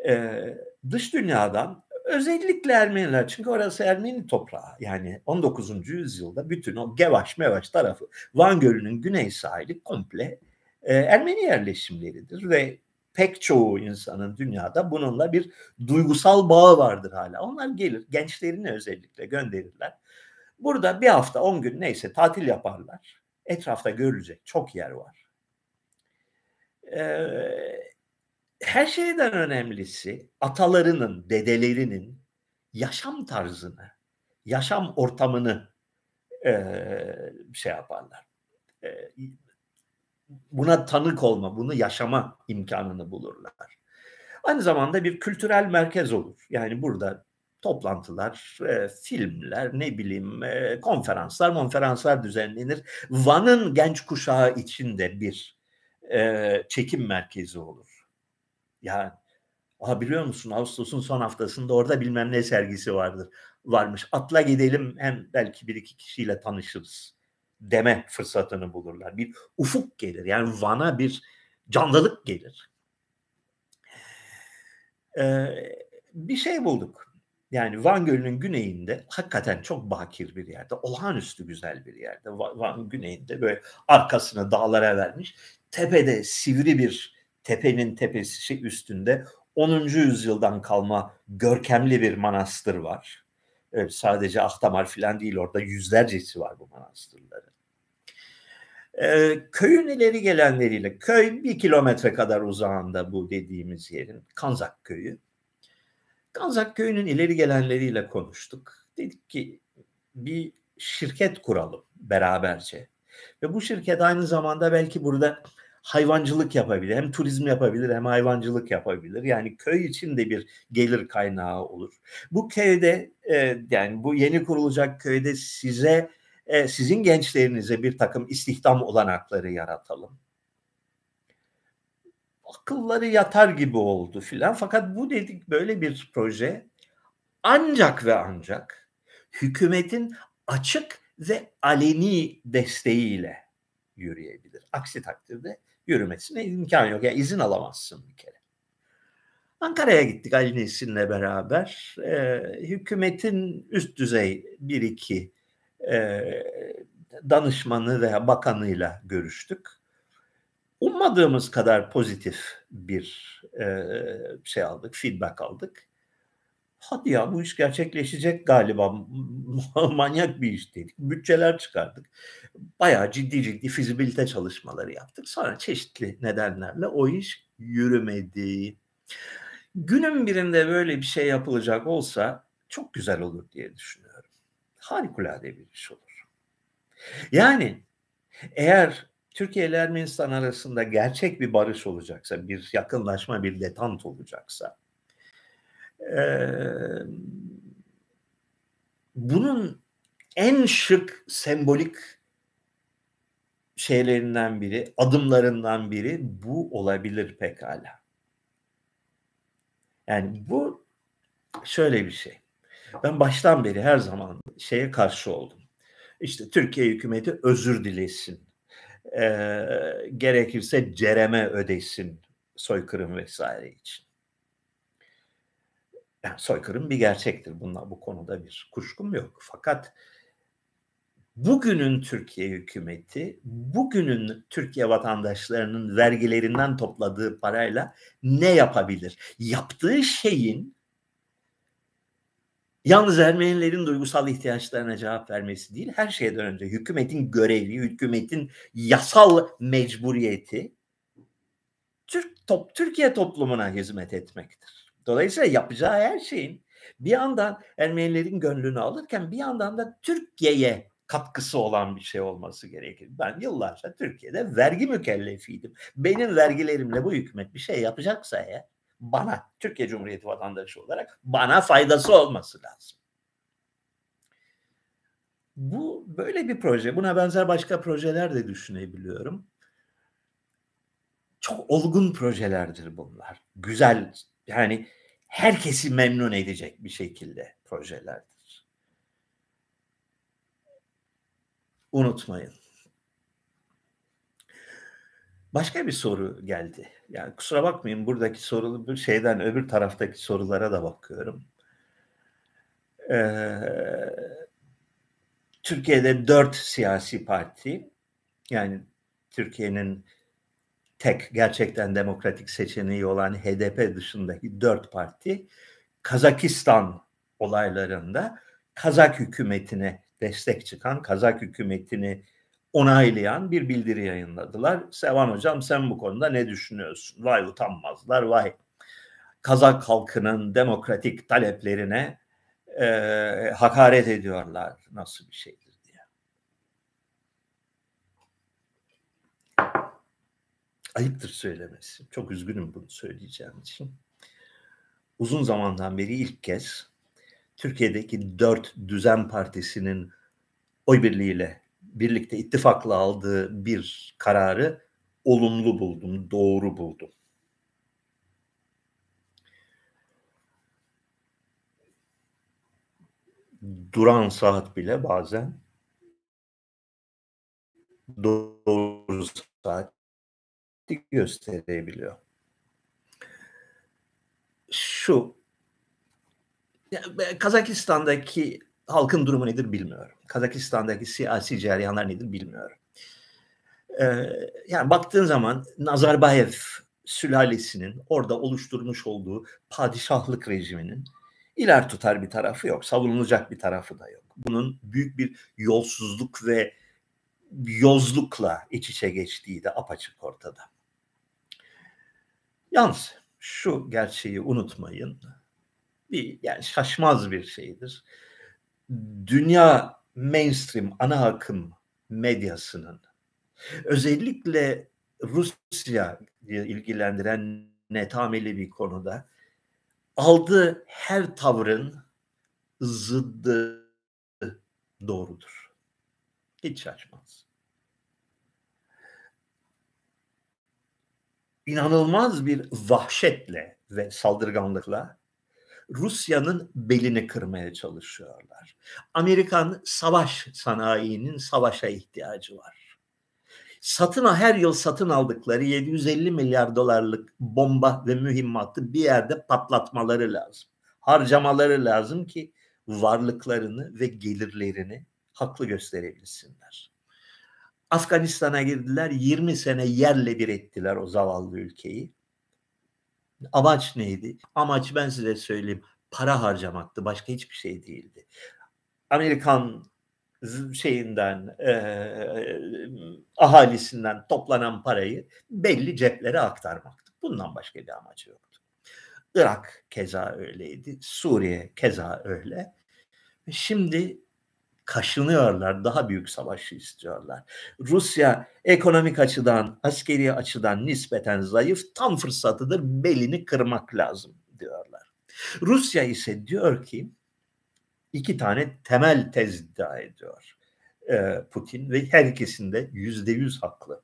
[0.07, 0.43] e,
[0.91, 5.87] dış dünyadan özellikle Ermeniler çünkü orası Ermeni toprağı yani 19.
[5.87, 10.39] yüzyılda bütün o Gevaş Mevaş tarafı Van Gölü'nün güney sahili komple
[10.81, 12.79] e, Ermeni yerleşimleridir ve
[13.19, 15.51] pek çoğu insanın dünyada bununla bir
[15.87, 17.41] duygusal bağı vardır hala.
[17.41, 19.97] Onlar gelir gençlerini özellikle gönderirler.
[20.59, 23.21] Burada bir hafta on gün neyse tatil yaparlar.
[23.45, 25.23] Etrafta görülecek çok yer var.
[26.97, 27.93] Ee,
[28.63, 32.21] her şeyden önemlisi atalarının, dedelerinin
[32.73, 33.91] yaşam tarzını,
[34.45, 35.69] yaşam ortamını
[36.45, 36.73] e,
[37.53, 38.27] şey yaparlar.
[38.83, 39.11] E,
[40.51, 43.53] buna tanık olma, bunu yaşama imkanını bulurlar.
[44.43, 46.45] Aynı zamanda bir kültürel merkez olur.
[46.49, 47.25] Yani burada
[47.61, 52.83] toplantılar, e, filmler, ne bileyim e, konferanslar, konferanslar düzenlenir.
[53.09, 55.57] Van'ın genç kuşağı için de bir
[56.13, 58.05] e, çekim merkezi olur.
[58.81, 59.11] Yani
[59.79, 63.29] Aha biliyor musun Ağustos'un son haftasında orada bilmem ne sergisi vardır.
[63.65, 64.07] Varmış.
[64.11, 67.18] Atla gidelim hem belki bir iki kişiyle tanışırız
[67.61, 69.17] deme fırsatını bulurlar.
[69.17, 70.25] Bir ufuk gelir.
[70.25, 71.21] Yani Van'a bir
[71.69, 72.69] canlılık gelir.
[75.19, 75.47] Ee,
[76.13, 77.09] bir şey bulduk.
[77.51, 82.29] Yani Van Gölü'nün güneyinde hakikaten çok bakir bir yerde, olağanüstü güzel bir yerde.
[82.31, 85.35] Van güneyinde böyle arkasını dağlara vermiş.
[85.71, 89.79] Tepede sivri bir tepenin tepesi üstünde 10.
[89.79, 93.25] yüzyıldan kalma görkemli bir manastır var.
[93.73, 97.53] Evet, sadece Ahtamar falan değil orada yüzlercesi var bu manastırların.
[99.01, 105.19] Ee, köyün ileri gelenleriyle, köy bir kilometre kadar uzağında bu dediğimiz yerin, Kanzak köyü.
[106.33, 108.73] Kanzak köyünün ileri gelenleriyle konuştuk.
[108.97, 109.59] Dedik ki
[110.15, 112.89] bir şirket kuralım beraberce.
[113.43, 115.43] Ve bu şirket aynı zamanda belki burada
[115.81, 116.95] hayvancılık yapabilir.
[116.95, 119.23] Hem turizm yapabilir hem hayvancılık yapabilir.
[119.23, 121.93] Yani köy için de bir gelir kaynağı olur.
[122.31, 126.09] Bu köyde e, yani bu yeni kurulacak köyde size
[126.47, 130.19] e, sizin gençlerinize bir takım istihdam olanakları yaratalım.
[132.43, 134.53] Akılları yatar gibi oldu filan.
[134.53, 136.69] Fakat bu dedik böyle bir proje
[137.43, 138.89] ancak ve ancak
[139.41, 140.15] hükümetin
[140.47, 143.37] açık ve aleni desteğiyle
[143.95, 144.63] yürüyebilir.
[144.71, 145.59] Aksi takdirde
[145.89, 147.03] yürümesine imkan yok.
[147.03, 148.35] Yani izin alamazsın bir kere.
[149.59, 151.95] Ankara'ya gittik Ali Nesin'le beraber.
[152.05, 155.31] Ee, hükümetin üst düzey bir iki
[155.91, 156.21] e,
[157.29, 159.67] danışmanı veya bakanıyla görüştük.
[160.79, 162.39] Ummadığımız kadar pozitif
[162.71, 163.85] bir e,
[164.43, 165.88] şey aldık, feedback aldık.
[166.89, 168.91] Hadi ya bu iş gerçekleşecek galiba.
[169.91, 170.99] Manyak bir iş dedik.
[170.99, 172.09] Bütçeler çıkardık.
[172.79, 175.29] Bayağı ciddi ciddi fizibilite çalışmaları yaptık.
[175.29, 178.77] Sonra çeşitli nedenlerle o iş yürümedi.
[179.75, 184.29] Günün birinde böyle bir şey yapılacak olsa çok güzel olur diye düşünüyorum.
[184.77, 186.25] Harikulade bir iş olur.
[187.31, 187.83] Yani
[188.55, 194.78] eğer Türkiye ile Ermenistan arasında gerçek bir barış olacaksa, bir yakınlaşma, bir detant olacaksa
[199.15, 199.81] bunun
[200.35, 201.95] en şık sembolik
[203.75, 207.99] şeylerinden biri, adımlarından biri bu olabilir pekala.
[210.07, 210.87] Yani bu
[211.63, 212.39] şöyle bir şey.
[213.03, 215.59] Ben baştan beri her zaman şeye karşı oldum.
[216.19, 218.49] İşte Türkiye hükümeti özür dilesin.
[219.19, 219.65] Ee,
[220.17, 222.21] gerekirse cereme ödesin
[222.55, 224.08] soykırım vesaire için
[226.23, 227.59] yani soykırım bir gerçektir.
[227.59, 229.39] Bunlar bu konuda bir kuşkum yok.
[229.41, 229.93] Fakat
[231.35, 239.35] bugünün Türkiye hükümeti, bugünün Türkiye vatandaşlarının vergilerinden topladığı parayla ne yapabilir?
[239.39, 240.75] Yaptığı şeyin
[242.85, 250.75] yalnız Ermenilerin duygusal ihtiyaçlarına cevap vermesi değil, her şeyden önce hükümetin görevi, hükümetin yasal mecburiyeti
[252.07, 254.78] Türk top, Türkiye toplumuna hizmet etmektir.
[255.05, 256.65] Dolayısıyla yapacağı her şeyin
[256.99, 263.07] bir yandan Ermenilerin gönlünü alırken bir yandan da Türkiye'ye katkısı olan bir şey olması gerekir.
[263.11, 265.73] Ben yıllarca Türkiye'de vergi mükellefiydim.
[265.95, 268.65] Benim vergilerimle bu hükümet bir şey yapacaksa eğer
[268.99, 272.99] bana Türkiye Cumhuriyeti vatandaşı olarak bana faydası olması lazım.
[275.55, 276.95] Bu böyle bir proje.
[276.95, 279.47] Buna benzer başka projeler de düşünebiliyorum.
[281.39, 283.41] Çok olgun projelerdir bunlar.
[283.55, 284.13] Güzel
[284.49, 284.87] yani
[285.27, 288.67] herkesi memnun edecek bir şekilde projelerdir.
[291.91, 292.53] Unutmayın.
[295.53, 296.89] Başka bir soru geldi.
[297.09, 301.45] Yani kusura bakmayın buradaki soru bir şeyden öbür taraftaki sorulara da bakıyorum.
[303.11, 303.59] Ee,
[305.63, 307.89] Türkiye'de dört siyasi parti
[308.49, 308.81] yani
[309.31, 310.05] Türkiye'nin
[310.99, 315.47] tek gerçekten demokratik seçeneği olan HDP dışındaki dört parti
[316.03, 317.01] Kazakistan
[317.39, 318.39] olaylarında
[318.75, 322.23] Kazak hükümetine destek çıkan, Kazak hükümetini
[322.73, 324.83] onaylayan bir bildiri yayınladılar.
[324.91, 327.25] Sevan Hocam sen bu konuda ne düşünüyorsun?
[327.25, 328.55] Vay utanmazlar, vay
[329.41, 332.19] Kazak halkının demokratik taleplerine
[332.79, 332.85] e,
[333.57, 334.73] hakaret ediyorlar.
[334.91, 335.99] Nasıl bir şeydir diye.
[340.95, 342.03] Ayıptır söylemesi.
[342.11, 343.91] Çok üzgünüm bunu söyleyeceğim için.
[345.19, 346.89] Uzun zamandan beri ilk kez
[347.57, 350.11] Türkiye'deki dört düzen partisinin
[350.85, 354.87] oy birliğiyle birlikte ittifakla aldığı bir kararı
[355.23, 357.09] olumlu buldum, doğru buldum.
[363.93, 365.53] Duran saat bile bazen
[368.23, 369.25] doğru
[369.63, 369.98] saat
[370.95, 372.15] gösterebiliyor.
[374.71, 375.35] Şu
[377.39, 380.15] Kazakistan'daki halkın durumu nedir bilmiyorum.
[380.27, 382.77] Kazakistan'daki siyasi cereyanlar nedir bilmiyorum.
[384.01, 384.29] Ee,
[384.67, 386.51] yani baktığın zaman Nazarbayev
[387.05, 391.03] sülalesinin orada oluşturmuş olduğu padişahlık rejiminin
[391.55, 392.85] iler tutar bir tarafı yok.
[392.85, 394.23] Savunulacak bir tarafı da yok.
[394.37, 396.73] Bunun büyük bir yolsuzluk ve
[397.65, 400.61] yozlukla iç içe geçtiği de apaçık ortada.
[402.71, 405.21] Yalnız şu gerçeği unutmayın.
[406.11, 408.03] Bir yani şaşmaz bir şeydir
[409.27, 411.73] dünya mainstream ana akım
[412.09, 413.01] medyasının
[413.85, 414.89] özellikle
[415.23, 419.29] Rusya ilgilendiren netameli bir konuda
[420.17, 421.95] aldığı her tavrın
[422.81, 423.91] zıddı
[425.07, 425.71] doğrudur.
[426.63, 427.48] Hiç şaşmaz.
[431.69, 435.17] İnanılmaz bir vahşetle ve saldırganlıkla
[435.89, 438.77] Rusya'nın belini kırmaya çalışıyorlar.
[439.13, 442.97] Amerikan savaş sanayinin savaşa ihtiyacı var.
[443.81, 450.69] Satın her yıl satın aldıkları 750 milyar dolarlık bomba ve mühimmatı bir yerde patlatmaları lazım.
[450.99, 452.53] Harcamaları lazım ki
[452.87, 456.98] varlıklarını ve gelirlerini haklı gösterebilsinler.
[457.89, 462.13] Afganistan'a girdiler 20 sene yerle bir ettiler o zavallı ülkeyi.
[463.51, 464.37] Amaç neydi?
[464.55, 467.05] Amaç ben size söyleyeyim para harcamaktı.
[467.05, 468.27] Başka hiçbir şey değildi.
[469.09, 469.85] Amerikan
[470.73, 471.71] şeyinden e,
[473.37, 477.13] ahalisinden toplanan parayı belli ceplere aktarmaktı.
[477.21, 478.59] Bundan başka bir amacı yoktu.
[479.35, 480.97] Irak keza öyleydi.
[481.01, 482.73] Suriye keza öyle.
[483.51, 484.19] Şimdi
[484.89, 485.83] kaşınıyorlar.
[485.83, 487.43] Daha büyük savaşı istiyorlar.
[487.79, 491.95] Rusya ekonomik açıdan, askeri açıdan nispeten zayıf.
[491.95, 492.81] Tam fırsatıdır.
[492.83, 495.01] Belini kırmak lazım diyorlar.
[495.61, 497.11] Rusya ise diyor ki
[498.13, 500.57] iki tane temel tez iddia ediyor
[501.51, 504.03] Putin ve her ikisinde yüzde yüz haklı.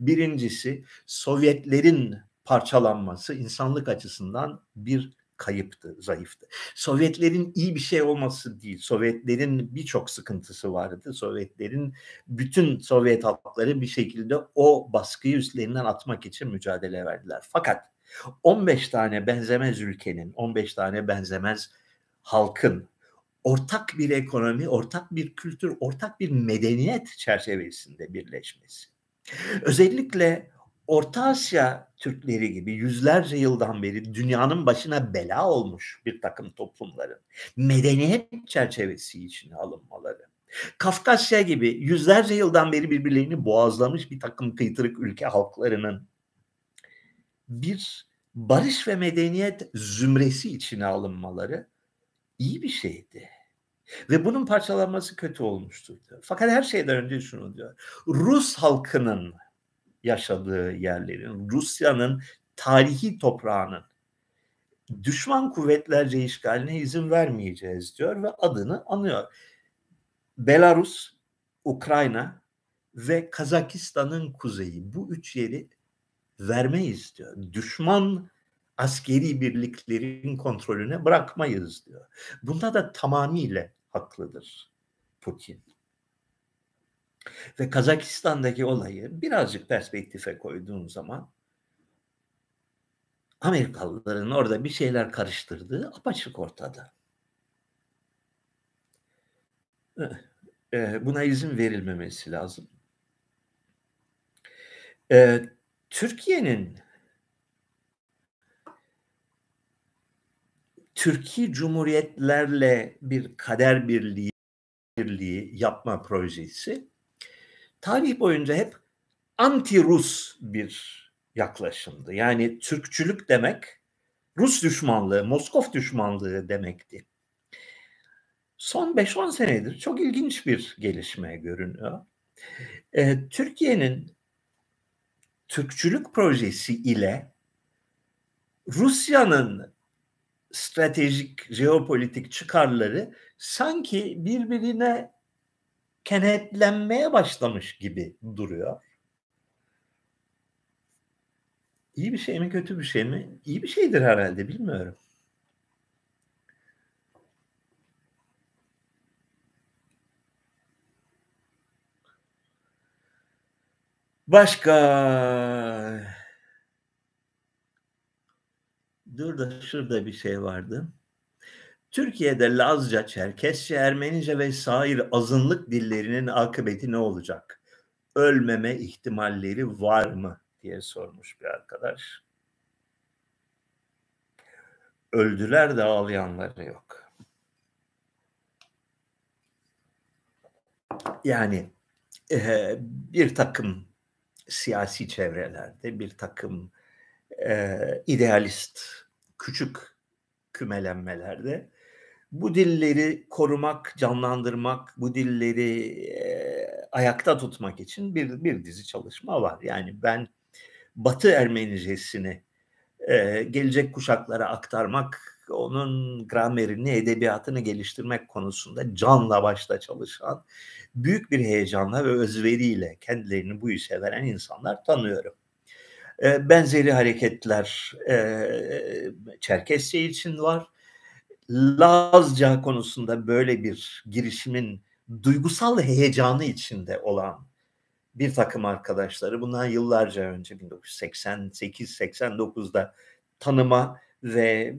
[0.00, 6.46] Birincisi Sovyetlerin parçalanması insanlık açısından bir kayıptı, zayıftı.
[6.74, 8.78] Sovyetlerin iyi bir şey olması değil.
[8.78, 11.12] Sovyetlerin birçok sıkıntısı vardı.
[11.12, 11.94] Sovyetlerin
[12.28, 17.42] bütün Sovyet halkları bir şekilde o baskıyı üstlerinden atmak için mücadele verdiler.
[17.52, 17.82] Fakat
[18.42, 21.70] 15 tane benzemez ülkenin, 15 tane benzemez
[22.22, 22.88] halkın
[23.44, 28.88] ortak bir ekonomi, ortak bir kültür, ortak bir medeniyet çerçevesinde birleşmesi.
[29.62, 30.50] Özellikle
[30.90, 37.20] Orta Asya Türkleri gibi yüzlerce yıldan beri dünyanın başına bela olmuş bir takım toplumların
[37.56, 40.26] medeniyet çerçevesi içine alınmaları.
[40.78, 46.08] Kafkasya gibi yüzlerce yıldan beri birbirlerini boğazlamış bir takım kıytırık ülke halklarının
[47.48, 51.68] bir barış ve medeniyet zümresi içine alınmaları
[52.38, 53.28] iyi bir şeydi.
[54.10, 56.00] Ve bunun parçalanması kötü olmuştu.
[56.22, 57.76] Fakat her şeyden önce şunu diyor.
[58.06, 59.34] Rus halkının
[60.02, 62.22] yaşadığı yerlerin, Rusya'nın
[62.56, 63.82] tarihi toprağının
[65.02, 69.32] düşman kuvvetlerce işgaline izin vermeyeceğiz diyor ve adını anıyor.
[70.38, 71.14] Belarus,
[71.64, 72.42] Ukrayna
[72.94, 75.68] ve Kazakistan'ın kuzeyi bu üç yeri
[76.40, 77.36] vermeyiz diyor.
[77.52, 78.30] Düşman
[78.76, 82.06] askeri birliklerin kontrolüne bırakmayız diyor.
[82.42, 84.72] Bunda da tamamıyla haklıdır
[85.20, 85.64] Putin.
[87.60, 91.30] Ve Kazakistan'daki olayı birazcık perspektife koyduğun zaman
[93.40, 96.94] Amerikalıların orada bir şeyler karıştırdığı apaçık ortada.
[101.00, 102.68] Buna izin verilmemesi lazım.
[105.90, 106.78] Türkiye'nin
[110.94, 114.30] Türkiye Cumhuriyetlerle bir kader birliği,
[114.98, 116.89] birliği yapma projesi
[117.80, 118.76] tarih boyunca hep
[119.38, 121.00] anti-Rus bir
[121.34, 122.14] yaklaşımdı.
[122.14, 123.64] Yani Türkçülük demek
[124.36, 127.06] Rus düşmanlığı, Moskov düşmanlığı demekti.
[128.56, 132.06] Son 5-10 senedir çok ilginç bir gelişme görünüyor.
[132.92, 134.16] Ee, Türkiye'nin
[135.48, 137.32] Türkçülük projesi ile
[138.68, 139.72] Rusya'nın
[140.52, 145.12] stratejik, jeopolitik çıkarları sanki birbirine
[146.04, 148.80] kenetlenmeye başlamış gibi duruyor.
[151.94, 153.38] İyi bir şey mi kötü bir şey mi?
[153.44, 154.96] İyi bir şeydir herhalde bilmiyorum.
[164.26, 164.76] Başka
[169.16, 170.92] Dur da şurada bir şey vardı.
[171.90, 177.60] Türkiye'de Lazca, Çerkesçe, Ermenice ve sair azınlık dillerinin akıbeti ne olacak?
[178.16, 182.22] Ölmeme ihtimalleri var mı diye sormuş bir arkadaş.
[185.12, 187.10] Öldüler de ağlayanları yok.
[191.24, 191.70] Yani
[192.32, 193.88] e, bir takım
[194.48, 196.72] siyasi çevrelerde, bir takım
[197.46, 198.80] e, idealist
[199.38, 199.76] küçük
[200.52, 201.70] kümelenmelerde
[202.32, 209.58] bu dilleri korumak, canlandırmak, bu dilleri e, ayakta tutmak için bir, bir dizi çalışma var.
[209.62, 210.28] Yani ben
[210.96, 212.42] Batı Ermenicesini
[213.08, 220.44] e, gelecek kuşaklara aktarmak, onun gramerini, edebiyatını geliştirmek konusunda canla başla çalışan,
[220.94, 225.34] büyük bir heyecanla ve özveriyle kendilerini bu işe veren insanlar tanıyorum.
[226.22, 228.46] E, benzeri hareketler e,
[229.40, 230.66] Çerkesya için var.
[231.50, 234.82] Lazca konusunda böyle bir girişimin
[235.22, 237.46] duygusal heyecanı içinde olan
[238.14, 242.94] bir takım arkadaşları bundan yıllarca önce 1988-89'da
[243.38, 244.76] tanıma ve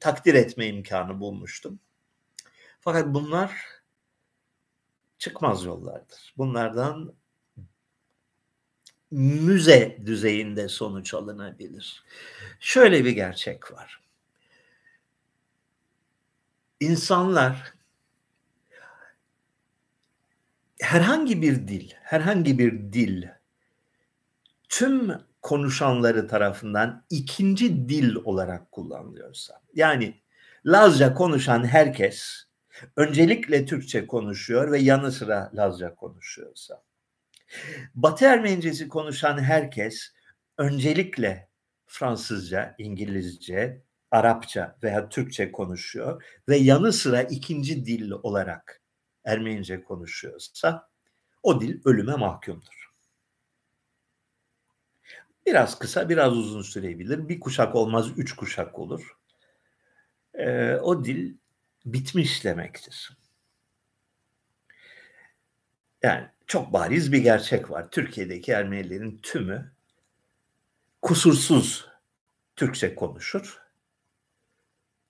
[0.00, 1.80] takdir etme imkanı bulmuştum.
[2.80, 3.62] Fakat bunlar
[5.18, 6.34] çıkmaz yollardır.
[6.36, 7.14] Bunlardan
[9.10, 12.04] müze düzeyinde sonuç alınabilir.
[12.60, 14.07] Şöyle bir gerçek var.
[16.80, 17.74] İnsanlar
[20.80, 23.26] herhangi bir dil, herhangi bir dil
[24.68, 25.12] tüm
[25.42, 30.20] konuşanları tarafından ikinci dil olarak kullanılıyorsa, yani
[30.66, 32.44] Lazca konuşan herkes
[32.96, 36.82] öncelikle Türkçe konuşuyor ve yanı sıra Lazca konuşuyorsa,
[37.94, 40.12] Batı Ermenicesi konuşan herkes
[40.58, 41.48] öncelikle
[41.86, 48.82] Fransızca, İngilizce, Arapça veya Türkçe konuşuyor ve yanı sıra ikinci dil olarak
[49.24, 50.88] Ermenice konuşuyorsa
[51.42, 52.88] o dil ölüme mahkumdur.
[55.46, 57.28] Biraz kısa, biraz uzun sürebilir.
[57.28, 59.16] Bir kuşak olmaz, üç kuşak olur.
[60.34, 61.36] Ee, o dil
[61.86, 63.18] bitmiş demektir.
[66.02, 67.90] Yani çok bariz bir gerçek var.
[67.90, 69.72] Türkiye'deki Ermenilerin tümü
[71.02, 71.88] kusursuz
[72.56, 73.67] Türkçe konuşur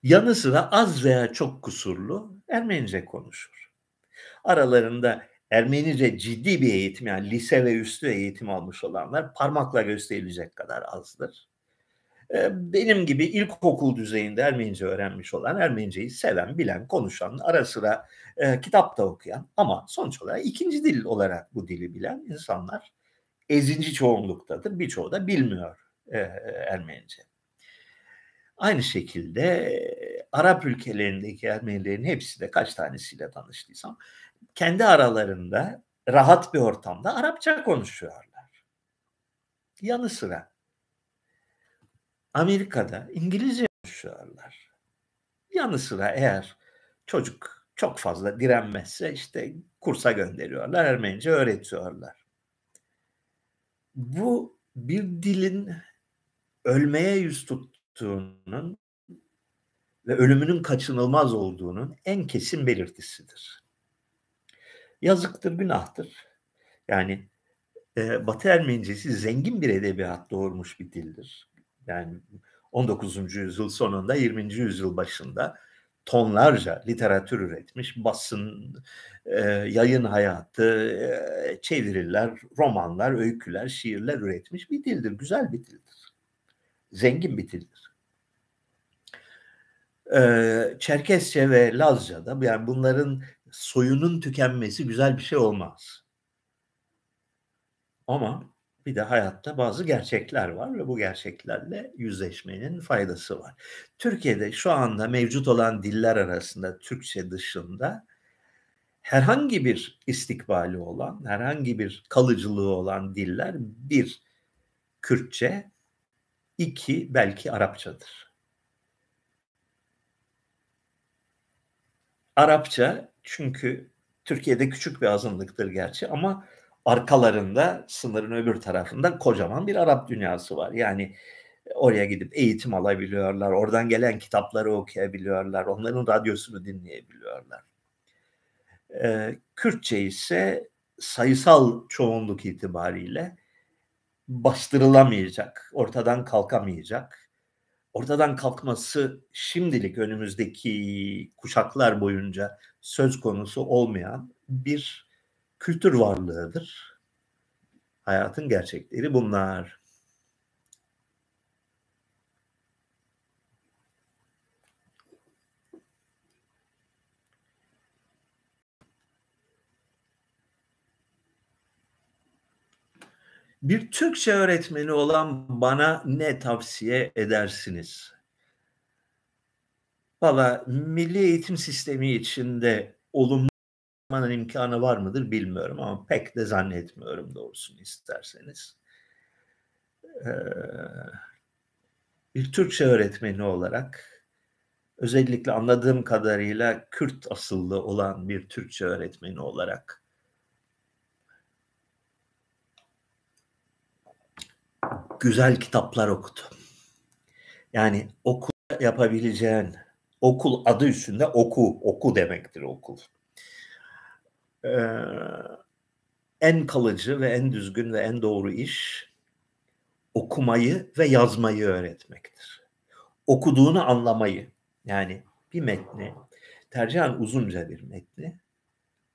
[0.03, 3.71] yanı sıra az veya çok kusurlu Ermenice konuşur.
[4.43, 10.83] Aralarında Ermenice ciddi bir eğitim yani lise ve üstü eğitim almış olanlar parmakla gösterilecek kadar
[10.87, 11.49] azdır.
[12.51, 18.05] Benim gibi ilkokul düzeyinde Ermenice öğrenmiş olan, Ermeniceyi seven, bilen, konuşan, ara sıra
[18.37, 22.93] e, kitap da okuyan ama sonuç olarak ikinci dil olarak bu dili bilen insanlar
[23.49, 24.79] ezici çoğunluktadır.
[24.79, 26.17] Birçoğu da bilmiyor e,
[26.71, 27.28] Ermenice.
[28.59, 33.97] Aynı şekilde Arap ülkelerindeki Ermenilerin hepsi de kaç tanesiyle tanıştıysam
[34.55, 38.29] kendi aralarında rahat bir ortamda Arapça konuşuyorlar.
[39.81, 40.51] Yanı sıra
[42.33, 44.69] Amerika'da İngilizce konuşuyorlar.
[45.53, 46.57] Yanı sıra eğer
[47.05, 52.25] çocuk çok fazla direnmezse işte kursa gönderiyorlar, Ermenice öğretiyorlar.
[53.95, 55.71] Bu bir dilin
[56.65, 57.45] ölmeye yüz
[57.99, 58.77] tuttuğunun
[60.07, 63.63] ve ölümünün kaçınılmaz olduğunun en kesin belirtisidir.
[65.01, 66.27] Yazıktır, günahtır.
[66.87, 67.29] Yani
[67.97, 71.49] e, Batı Ermenicesi zengin bir edebiyat doğurmuş bir dildir.
[71.87, 72.17] Yani
[72.71, 73.35] 19.
[73.35, 74.53] yüzyıl sonunda 20.
[74.53, 75.57] yüzyıl başında
[76.05, 78.75] tonlarca literatür üretmiş, basın,
[79.25, 85.11] e, yayın hayatı, e, çeviriler, romanlar, öyküler, şiirler üretmiş bir dildir.
[85.11, 86.13] Güzel bir dildir.
[86.91, 87.88] Zengin bir dildir.
[90.15, 96.03] E, Çerkesçe ve Lazca'da yani bunların soyunun tükenmesi güzel bir şey olmaz.
[98.07, 98.43] Ama
[98.85, 103.53] bir de hayatta bazı gerçekler var ve bu gerçeklerle yüzleşmenin faydası var.
[103.97, 108.05] Türkiye'de şu anda mevcut olan diller arasında Türkçe dışında
[109.01, 114.23] herhangi bir istikbali olan, herhangi bir kalıcılığı olan diller bir
[115.01, 115.71] Kürtçe,
[116.57, 118.28] iki belki Arapçadır.
[122.35, 123.89] Arapça çünkü
[124.25, 126.45] Türkiye'de küçük bir azınlıktır gerçi ama
[126.85, 130.71] arkalarında sınırın öbür tarafında kocaman bir Arap dünyası var.
[130.71, 131.15] Yani
[131.75, 137.63] oraya gidip eğitim alabiliyorlar, oradan gelen kitapları okuyabiliyorlar, onların radyosunu dinleyebiliyorlar.
[139.03, 140.69] Ee, Kürtçe ise
[140.99, 143.35] sayısal çoğunluk itibariyle
[144.27, 147.18] bastırılamayacak, ortadan kalkamayacak.
[147.93, 155.09] Ortadan kalkması şimdilik önümüzdeki kuşaklar boyunca söz konusu olmayan bir
[155.59, 156.97] kültür varlığıdır.
[158.03, 159.78] Hayatın gerçekleri bunlar.
[173.61, 178.13] Bir Türkçe öğretmeni olan bana ne tavsiye edersiniz?
[180.21, 183.49] Valla milli eğitim sistemi içinde olumlu
[184.11, 188.77] yapmanın imkanı var mıdır bilmiyorum ama pek de zannetmiyorum doğrusunu isterseniz.
[190.25, 190.29] Ee,
[192.35, 194.23] bir Türkçe öğretmeni olarak
[194.97, 199.98] özellikle anladığım kadarıyla Kürt asıllı olan bir Türkçe öğretmeni olarak
[205.19, 206.41] güzel kitaplar okudu.
[207.73, 209.75] Yani okul yapabileceğin
[210.21, 212.97] okul adı üstünde oku, oku demektir okul
[214.65, 214.71] e,
[216.41, 219.09] en kalıcı ve en düzgün ve en doğru iş
[220.13, 222.63] okumayı ve yazmayı öğretmektir.
[223.27, 224.51] Okuduğunu anlamayı
[224.85, 225.23] yani
[225.53, 226.13] bir metni
[226.69, 228.39] tercihen uzunca bir metni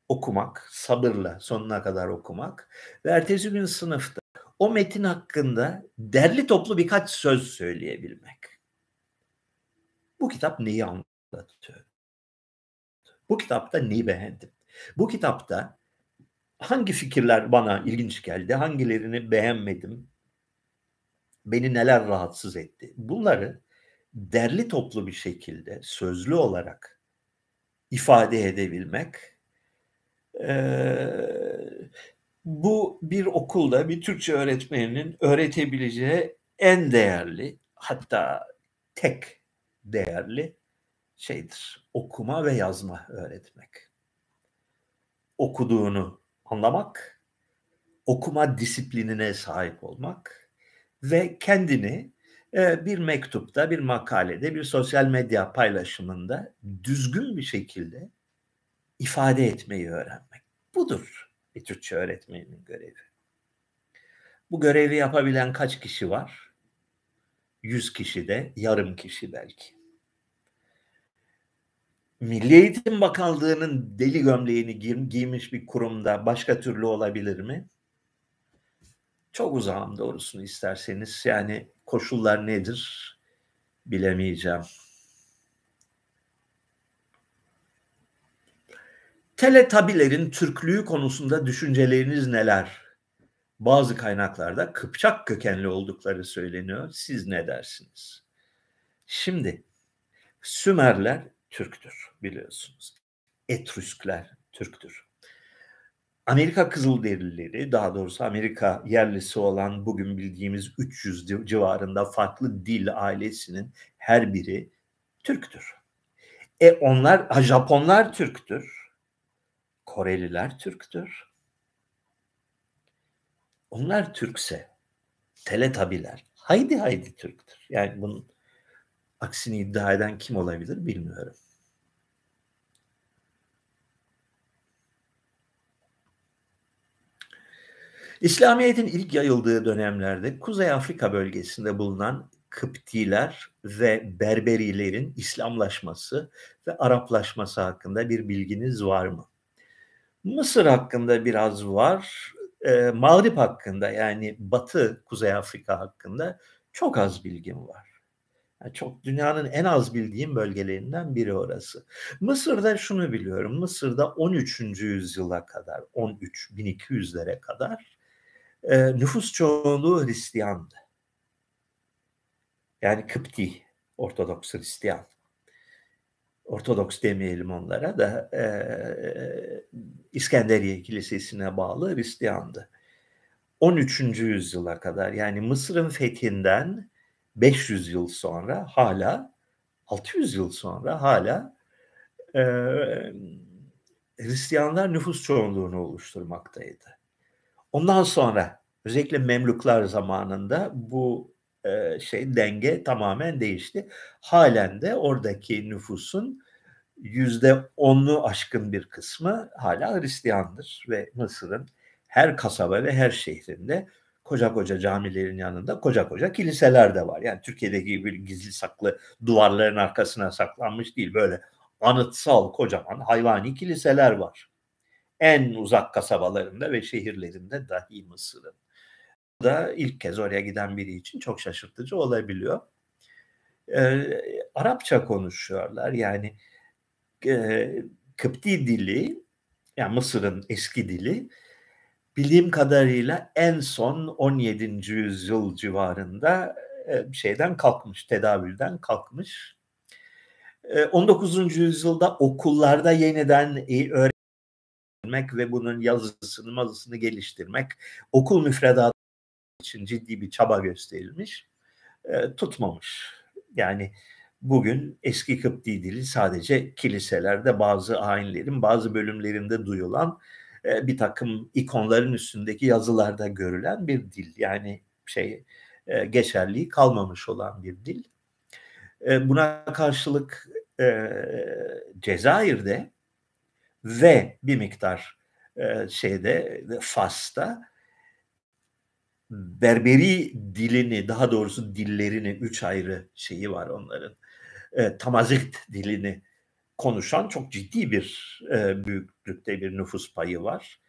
[0.09, 2.69] okumak, sabırla sonuna kadar okumak
[3.05, 4.24] ve ertesi gün sınıfta
[4.59, 8.39] o metin hakkında derli toplu birkaç söz söyleyebilmek.
[10.21, 11.85] Bu kitap neyi anlatıyor?
[13.29, 14.51] Bu kitapta neyi beğendim?
[14.97, 15.79] Bu kitapta
[16.59, 20.09] hangi fikirler bana ilginç geldi, hangilerini beğenmedim,
[21.47, 22.95] beni neler rahatsız etti.
[22.97, 23.61] Bunları
[24.15, 27.01] derli toplu bir şekilde sözlü olarak
[27.91, 29.15] ifade edebilmek
[30.41, 31.54] ee,
[32.45, 38.47] bu bir okulda bir Türkçe öğretmeninin öğretebileceği en değerli hatta
[38.95, 39.41] tek
[39.85, 40.57] değerli
[41.17, 41.89] şeydir.
[41.95, 43.71] Okuma ve yazma öğretmek
[45.39, 47.23] okuduğunu anlamak,
[48.07, 50.51] okuma disiplinine sahip olmak
[51.03, 52.13] ve kendini
[52.55, 58.11] e, bir mektupta, bir makalede, bir sosyal medya paylaşımında düzgün bir şekilde
[58.99, 60.43] ifade etmeyi öğrenmek.
[60.75, 61.24] Budur
[61.55, 62.95] bir Türkçe öğretmeninin görevi.
[64.51, 66.53] Bu görevi yapabilen kaç kişi var?
[67.63, 69.75] Yüz kişi de yarım kişi belki.
[72.21, 77.69] Milli Eğitim Bakanlığı'nın deli gömleğini giy- giymiş bir kurumda başka türlü olabilir mi?
[79.33, 81.23] Çok uzağım doğrusunu isterseniz.
[81.27, 83.15] Yani koşullar nedir
[83.87, 84.63] bilemeyeceğim.
[89.37, 92.83] Teletabilerin Türklüğü konusunda düşünceleriniz neler?
[93.61, 96.91] Bazı kaynaklarda Kıpçak kökenli oldukları söyleniyor.
[96.93, 98.25] Siz ne dersiniz?
[99.07, 99.65] Şimdi
[100.43, 102.95] Sümerler Türktür biliyorsunuz.
[103.49, 105.05] Etrüskler Türktür.
[106.27, 114.35] Amerika Kızılderilileri, daha doğrusu Amerika yerlisi olan bugün bildiğimiz 300 civarında farklı dil ailesinin her
[114.35, 114.73] biri
[115.25, 115.75] Türktür.
[116.61, 118.84] E onlar, Japonlar Türktür.
[119.87, 121.35] Koreliler Türktür.
[123.71, 124.71] Onlar Türkse,
[125.45, 127.67] teletabiler haydi haydi Türktür.
[127.71, 128.29] Yani bunun
[129.21, 131.37] aksini iddia eden kim olabilir bilmiyorum.
[138.21, 146.31] İslamiyet'in ilk yayıldığı dönemlerde Kuzey Afrika bölgesinde bulunan Kıptiler ve Berberilerin İslamlaşması
[146.67, 149.29] ve Araplaşması hakkında bir bilginiz var mı?
[150.25, 152.33] Mısır hakkında biraz var.
[152.61, 156.39] E, Mağrip hakkında yani Batı Kuzey Afrika hakkında
[156.73, 157.89] çok az bilgim var.
[158.63, 161.87] Yani çok dünyanın en az bildiğim bölgelerinden biri orası.
[162.21, 163.59] Mısır'da şunu biliyorum.
[163.59, 164.61] Mısır'da 13.
[164.61, 167.99] yüzyıla kadar, 13 1200'lere kadar
[168.63, 170.75] e, nüfus çoğunluğu Hristiyandı.
[172.83, 173.63] Yani Kıpti,
[173.97, 175.07] Ortodoks Hristiyan.
[176.45, 178.45] Ortodoks demeyelim onlara da e,
[180.13, 182.71] İskenderiye Kilisesi'ne bağlı Hristiyandı.
[183.61, 184.01] 13.
[184.01, 186.91] yüzyıla kadar yani Mısır'ın fethinden
[187.37, 189.35] 500 yıl sonra hala
[189.87, 191.57] 600 yıl sonra hala
[192.35, 192.43] e,
[194.21, 196.85] Hristiyanlar nüfus çoğunluğunu oluşturmaktaydı.
[197.73, 201.34] Ondan sonra özellikle Memluklar zamanında bu
[202.01, 203.89] şey denge tamamen değişti.
[204.21, 206.41] Halen de oradaki nüfusun
[206.97, 211.69] yüzde onlu aşkın bir kısmı hala Hristiyandır ve Mısır'ın
[212.07, 213.89] her kasaba ve her şehrinde
[214.25, 217.23] koca koca camilerin yanında koca koca kiliseler de var.
[217.23, 221.15] Yani Türkiye'deki gibi gizli saklı duvarların arkasına saklanmış değil.
[221.15, 221.41] Böyle
[221.81, 224.51] anıtsal kocaman hayvani kiliseler var.
[225.21, 228.55] En uzak kasabalarında ve şehirlerinde dahi Mısır'ın.
[229.43, 232.61] Da ilk kez oraya giden biri için çok şaşırtıcı olabiliyor.
[233.77, 234.21] Ee,
[234.55, 235.93] Arapça konuşuyorlar.
[235.93, 236.37] Yani
[237.27, 237.75] e,
[238.17, 239.25] Kıpti dili,
[239.77, 241.29] yani Mısır'ın eski dili
[242.17, 244.93] bildiğim kadarıyla en son 17.
[244.93, 246.57] yüzyıl civarında
[246.89, 249.57] e, şeyden kalkmış, tedavülden kalkmış.
[250.93, 251.39] 19.
[251.39, 257.71] E, yüzyılda okullarda yeniden öğrenmek ve bunun yazısını, mazısını geliştirmek,
[258.13, 259.04] okul müfredatı
[259.61, 261.49] için ciddi bir çaba gösterilmiş,
[262.05, 263.11] e, tutmamış.
[263.57, 263.93] Yani
[264.43, 270.19] bugün eski Kıpti dili sadece kiliselerde bazı ayinlerin bazı bölümlerinde duyulan
[270.65, 274.33] e, bir takım ikonların üstündeki yazılarda görülen bir dil.
[274.37, 275.45] Yani şey
[275.87, 278.05] e, geçerliği kalmamış olan bir dil.
[279.07, 280.49] E, buna karşılık
[281.99, 282.91] Cezayir'de
[283.85, 285.19] ve bir miktar
[285.89, 287.63] şeyde Fas'ta
[289.31, 294.17] Berberi dilini daha doğrusu dillerini üç ayrı şeyi var onların.
[294.73, 296.23] E, Tamazikt dilini
[296.79, 300.81] konuşan çok ciddi bir e, büyüklükte bir nüfus payı var.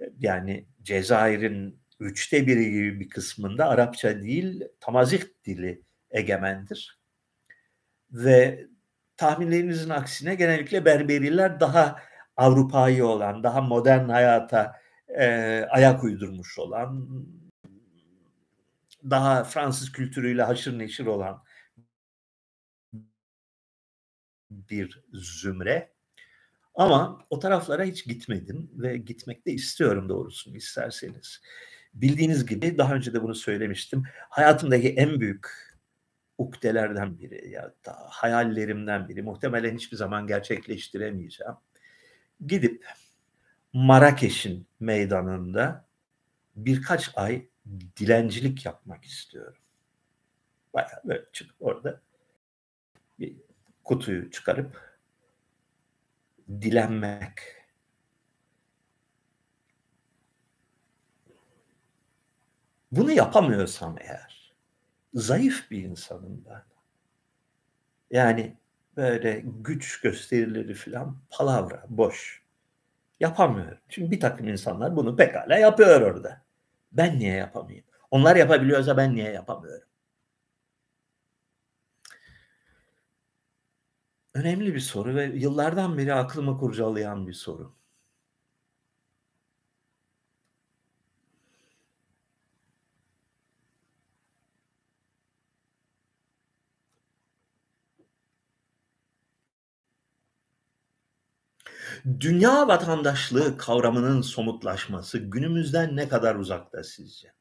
[0.00, 6.98] E, yani Cezayir'in üçte biri gibi bir kısmında Arapça değil Tamazik dili egemendir.
[8.10, 8.66] Ve
[9.16, 11.96] tahminlerinizin aksine genellikle Berberiler daha
[12.36, 14.72] Avrupa'yı olan, daha modern hayata
[15.18, 15.26] e,
[15.70, 17.08] ayak uydurmuş olan,
[19.10, 21.42] daha Fransız kültürüyle haşır neşir olan
[24.50, 25.92] bir zümre.
[26.74, 31.40] Ama o taraflara hiç gitmedim ve gitmek de istiyorum doğrusunu isterseniz.
[31.94, 34.02] Bildiğiniz gibi daha önce de bunu söylemiştim.
[34.30, 35.48] Hayatımdaki en büyük
[36.38, 41.54] ukdelerden biri ya da hayallerimden biri muhtemelen hiçbir zaman gerçekleştiremeyeceğim.
[42.46, 42.86] Gidip
[43.72, 45.86] Marrakeş'in meydanında
[46.56, 47.46] birkaç ay
[47.96, 49.62] dilencilik yapmak istiyorum.
[50.74, 52.00] Bayağı böyle çıkıp orada
[53.20, 53.36] bir
[53.84, 54.98] kutuyu çıkarıp
[56.60, 57.32] dilenmek.
[62.92, 64.54] Bunu yapamıyorsam eğer
[65.14, 66.62] zayıf bir insanım ben.
[68.10, 68.56] Yani
[68.96, 72.42] böyle güç gösterileri filan palavra, boş.
[73.20, 73.78] Yapamıyorum.
[73.88, 76.42] Çünkü bir takım insanlar bunu pekala yapıyor orada.
[76.92, 77.86] Ben niye yapamayayım?
[78.10, 79.88] Onlar yapabiliyorsa ben niye yapamıyorum?
[84.34, 87.74] Önemli bir soru ve yıllardan beri aklımı kurcalayan bir soru.
[102.20, 107.32] Dünya vatandaşlığı kavramının somutlaşması günümüzden ne kadar uzakta sizce?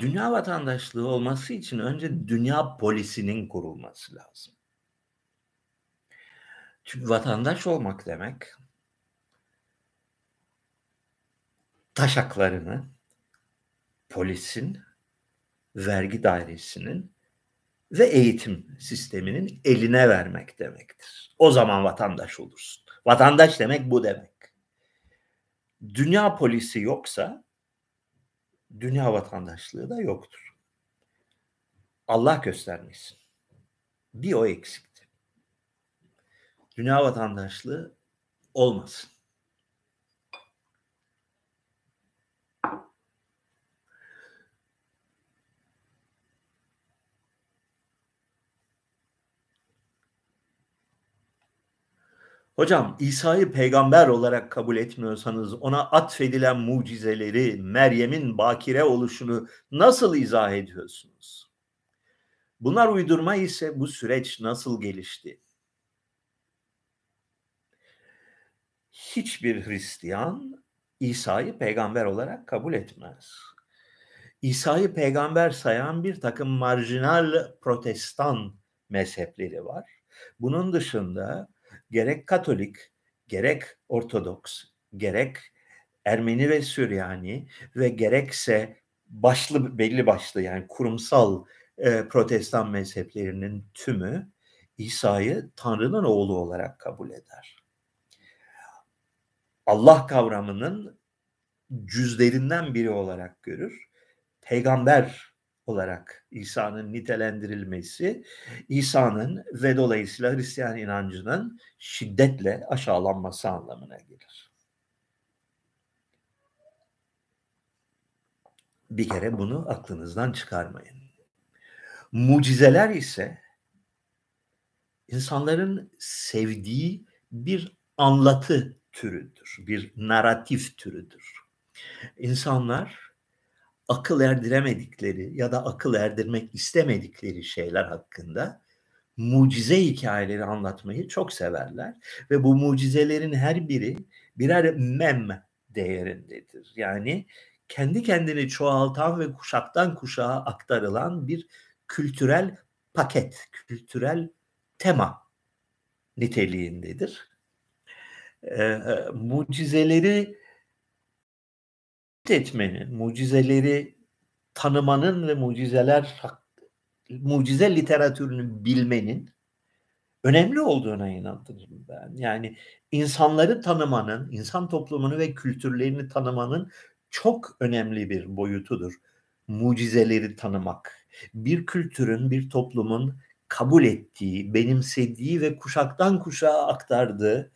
[0.00, 4.54] Dünya vatandaşlığı olması için önce dünya polisinin kurulması lazım.
[6.84, 8.42] Çünkü vatandaş olmak demek
[11.94, 12.84] taşaklarını
[14.08, 14.78] polisin,
[15.76, 17.15] vergi dairesinin
[17.92, 21.34] ve eğitim sisteminin eline vermek demektir.
[21.38, 22.84] O zaman vatandaş olursun.
[23.06, 24.30] Vatandaş demek bu demek.
[25.94, 27.44] Dünya polisi yoksa
[28.80, 30.56] dünya vatandaşlığı da yoktur.
[32.08, 33.18] Allah göstermesin.
[34.14, 35.08] Bir o eksikti.
[36.76, 37.96] Dünya vatandaşlığı
[38.54, 39.10] olmasın.
[52.56, 61.50] Hocam İsa'yı peygamber olarak kabul etmiyorsanız ona atfedilen mucizeleri, Meryem'in bakire oluşunu nasıl izah ediyorsunuz?
[62.60, 65.40] Bunlar uydurma ise bu süreç nasıl gelişti?
[68.92, 70.64] Hiçbir Hristiyan
[71.00, 73.32] İsa'yı peygamber olarak kabul etmez.
[74.42, 78.56] İsa'yı peygamber sayan bir takım marjinal protestan
[78.90, 79.90] mezhepleri var.
[80.40, 81.55] Bunun dışında
[81.90, 82.76] gerek Katolik,
[83.28, 84.64] gerek Ortodoks,
[84.96, 85.36] gerek
[86.04, 91.44] Ermeni ve Süryani ve gerekse başlı belli başlı yani kurumsal
[91.78, 94.30] e, protestan mezheplerinin tümü
[94.78, 97.58] İsa'yı Tanrı'nın oğlu olarak kabul eder.
[99.66, 100.98] Allah kavramının
[101.84, 103.86] cüzlerinden biri olarak görür.
[104.40, 105.35] Peygamber
[105.66, 108.24] olarak İsa'nın nitelendirilmesi
[108.68, 114.52] İsa'nın ve dolayısıyla Hristiyan inancının şiddetle aşağılanması anlamına gelir.
[118.90, 120.96] Bir kere bunu aklınızdan çıkarmayın.
[122.12, 123.38] Mucizeler ise
[125.08, 131.36] insanların sevdiği bir anlatı türüdür, bir narratif türüdür.
[132.16, 133.05] İnsanlar
[133.88, 138.62] akıl erdiremedikleri ya da akıl erdirmek istemedikleri şeyler hakkında
[139.16, 141.94] mucize hikayeleri anlatmayı çok severler
[142.30, 143.96] ve bu mucizelerin her biri
[144.38, 146.72] birer mem değerindedir.
[146.76, 147.26] Yani
[147.68, 151.46] kendi kendini çoğaltan ve kuşaktan kuşağa aktarılan bir
[151.88, 152.56] kültürel
[152.94, 154.30] paket, kültürel
[154.78, 155.22] tema
[156.16, 157.28] niteliğindedir.
[158.42, 158.78] Ee,
[159.14, 160.38] mucizeleri
[162.30, 163.96] etmenin, mucizeleri
[164.54, 166.22] tanımanın ve mucizeler
[167.10, 169.30] mucize literatürünü bilmenin
[170.24, 172.12] önemli olduğuna inanırım ben.
[172.14, 172.56] Yani
[172.92, 176.70] insanları tanımanın, insan toplumunu ve kültürlerini tanımanın
[177.10, 178.94] çok önemli bir boyutudur.
[179.48, 181.06] Mucizeleri tanımak.
[181.34, 183.18] Bir kültürün, bir toplumun
[183.48, 187.52] kabul ettiği, benimsediği ve kuşaktan kuşağa aktardığı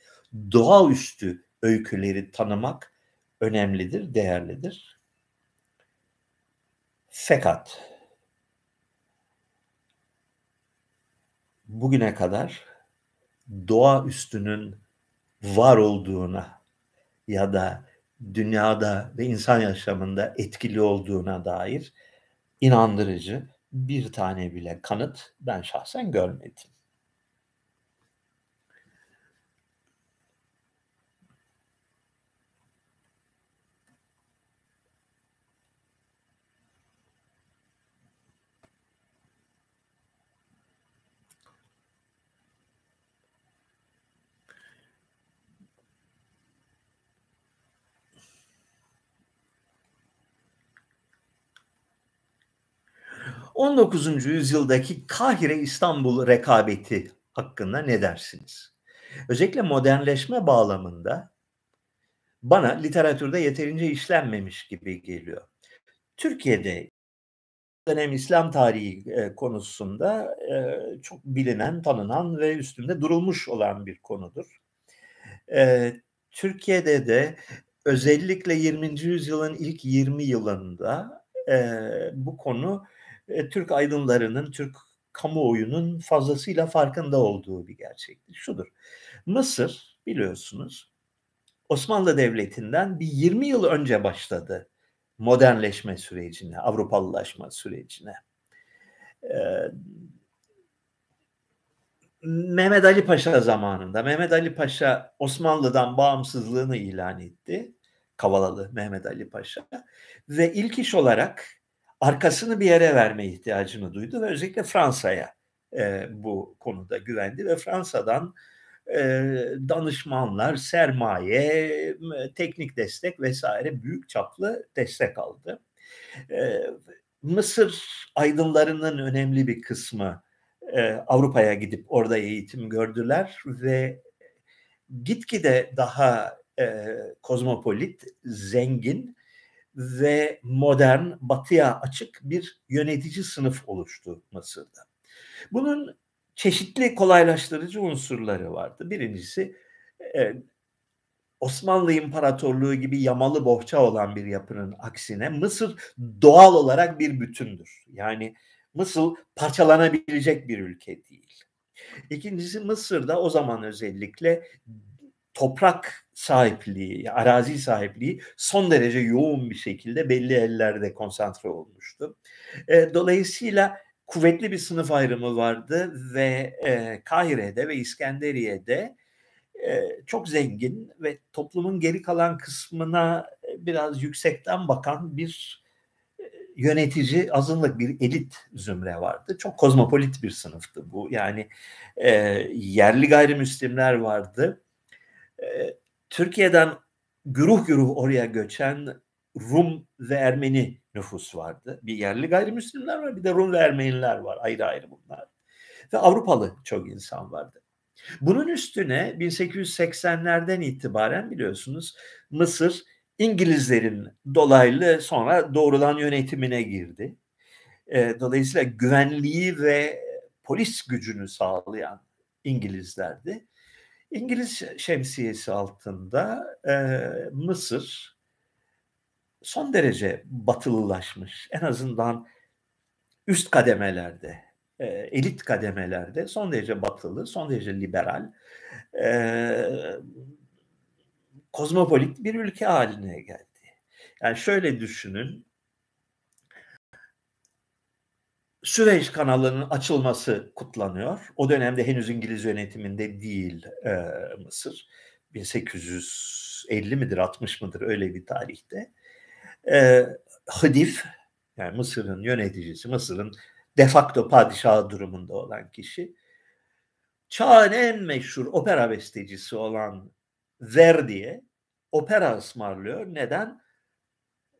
[0.53, 2.90] doğaüstü öyküleri tanımak
[3.41, 5.01] önemlidir, değerlidir.
[7.09, 7.81] Fakat
[11.69, 12.65] bugüne kadar
[13.69, 14.77] doğa üstünün
[15.43, 16.63] var olduğuna
[17.29, 17.85] ya da
[18.35, 21.95] dünyada ve insan yaşamında etkili olduğuna dair
[22.61, 26.71] inandırıcı bir tane bile kanıt ben şahsen görmedim.
[53.61, 54.27] 19.
[54.27, 58.75] yüzyıldaki Kahire İstanbul rekabeti hakkında ne dersiniz?
[59.29, 61.33] Özellikle modernleşme bağlamında
[62.43, 65.43] bana literatürde yeterince işlenmemiş gibi geliyor.
[66.17, 66.91] Türkiye'de
[67.89, 74.61] dönem İslam tarihi e, konusunda e, çok bilinen, tanınan ve üstünde durulmuş olan bir konudur.
[75.53, 75.93] E,
[76.31, 77.37] Türkiye'de de
[77.85, 79.01] özellikle 20.
[79.01, 81.21] yüzyılın ilk 20 yılında
[82.15, 82.85] bu konu
[83.51, 84.77] Türk aydınlarının, Türk
[85.13, 88.35] kamuoyunun fazlasıyla farkında olduğu bir gerçektir.
[88.35, 88.67] Şudur,
[89.27, 90.91] Mısır biliyorsunuz
[91.69, 94.69] Osmanlı Devleti'nden bir 20 yıl önce başladı
[95.19, 98.15] modernleşme sürecine, Avrupalılaşma sürecine.
[99.23, 99.71] Ee,
[102.23, 107.75] Mehmet Ali Paşa zamanında Mehmet Ali Paşa Osmanlı'dan bağımsızlığını ilan etti.
[108.17, 109.67] Kavalalı Mehmet Ali Paşa
[110.29, 111.60] ve ilk iş olarak
[112.01, 115.35] arkasını bir yere verme ihtiyacını duydu ve özellikle Fransa'ya
[115.79, 118.35] e, bu konuda güvendi ve Fransa'dan
[118.87, 119.01] e,
[119.69, 121.97] danışmanlar, sermaye,
[122.35, 125.61] teknik destek vesaire büyük çaplı destek aldı.
[126.31, 126.61] E,
[127.23, 127.85] Mısır
[128.15, 130.23] aydınlarının önemli bir kısmı
[130.73, 134.03] e, Avrupa'ya gidip orada eğitim gördüler ve
[135.03, 136.87] gitgide daha e,
[137.23, 139.17] kozmopolit, zengin
[139.81, 144.81] ve modern, batıya açık bir yönetici sınıf oluştu Mısır'da.
[145.53, 145.97] Bunun
[146.35, 148.91] çeşitli kolaylaştırıcı unsurları vardı.
[148.91, 149.57] Birincisi
[150.17, 150.35] e,
[151.41, 157.85] Osmanlı İmparatorluğu gibi yamalı bohça olan bir yapının aksine Mısır doğal olarak bir bütündür.
[157.93, 158.35] Yani
[158.75, 161.41] Mısır parçalanabilecek bir ülke değil.
[162.11, 164.43] İkincisi Mısır'da o zaman özellikle
[165.41, 172.17] toprak sahipliği, arazi sahipliği son derece yoğun bir şekilde belli ellerde konsantre olmuştu.
[172.69, 178.97] E, dolayısıyla kuvvetli bir sınıf ayrımı vardı ve e, Kahire'de ve İskenderiye'de
[179.67, 185.65] e, çok zengin ve toplumun geri kalan kısmına e, biraz yüksekten bakan bir
[186.21, 186.25] e,
[186.57, 189.37] yönetici azınlık bir elit zümre vardı.
[189.39, 191.09] Çok kozmopolit bir sınıftı bu.
[191.11, 191.49] Yani
[191.97, 192.11] e,
[192.53, 194.63] yerli gayrimüslimler vardı.
[195.43, 195.77] E,
[196.11, 196.79] Türkiye'den
[197.25, 199.01] güruh güruh oraya göçen
[199.41, 201.81] Rum ve Ermeni nüfus vardı.
[201.83, 205.29] Bir yerli gayrimüslimler var bir de Rum ve Ermeniler var ayrı ayrı bunlar.
[205.93, 207.63] Ve Avrupalı çok insan vardı.
[208.21, 211.97] Bunun üstüne 1880'lerden itibaren biliyorsunuz
[212.31, 212.83] Mısır
[213.19, 217.17] İngilizlerin dolaylı sonra doğrudan yönetimine girdi.
[218.21, 220.01] Dolayısıyla güvenliği ve
[220.43, 222.03] polis gücünü sağlayan
[222.45, 223.47] İngilizlerdi.
[224.11, 226.47] İngiliz şemsiyesi altında
[227.33, 228.17] Mısır
[229.43, 231.49] son derece batılılaşmış.
[231.53, 232.27] En azından
[233.27, 234.45] üst kademelerde,
[234.79, 238.33] e, elit kademelerde son derece batılı, son derece liberal,
[239.03, 239.71] e,
[241.53, 243.45] kozmopolit bir ülke haline geldi.
[244.23, 245.47] Yani şöyle düşünün,
[248.63, 251.21] Süveyş kanalının açılması kutlanıyor.
[251.37, 253.91] O dönemde henüz İngiliz yönetiminde değil e,
[254.45, 254.89] Mısır.
[255.35, 258.93] 1850 midir 60 mıdır öyle bir tarihte
[259.73, 260.07] e,
[260.47, 261.05] Hadif
[261.57, 263.33] yani Mısır'ın yöneticisi, Mısır'ın
[263.77, 266.15] de facto padişahı durumunda olan kişi
[267.29, 270.13] çağın en meşhur opera bestecisi olan
[270.61, 271.45] Verdi'ye
[271.93, 273.07] opera ısmarlıyor.
[273.07, 273.61] Neden?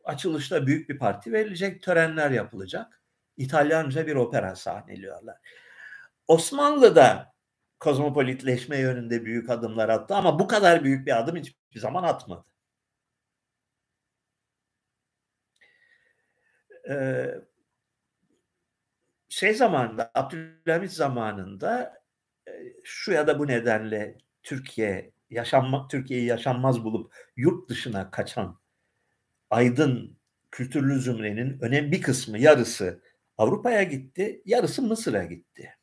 [0.03, 3.00] Açılışta büyük bir parti verilecek, törenler yapılacak.
[3.43, 5.37] İtalyanca bir opera sahneliyorlar.
[6.27, 7.33] Osmanlı'da
[7.79, 12.51] kozmopolitleşme yönünde büyük adımlar attı ama bu kadar büyük bir adım hiçbir zaman atmadı.
[16.89, 17.27] e,
[19.29, 22.01] şey zamanında Abdülhamit zamanında
[22.47, 22.51] e,
[22.83, 28.59] şu ya da bu nedenle Türkiye yaşanma Türkiye'yi yaşanmaz bulup yurt dışına kaçan
[29.49, 30.17] aydın
[30.51, 33.03] kültürlü zümrenin önemli bir kısmı yarısı
[33.37, 35.75] Avrupa'ya gitti, yarısı Mısır'a gitti.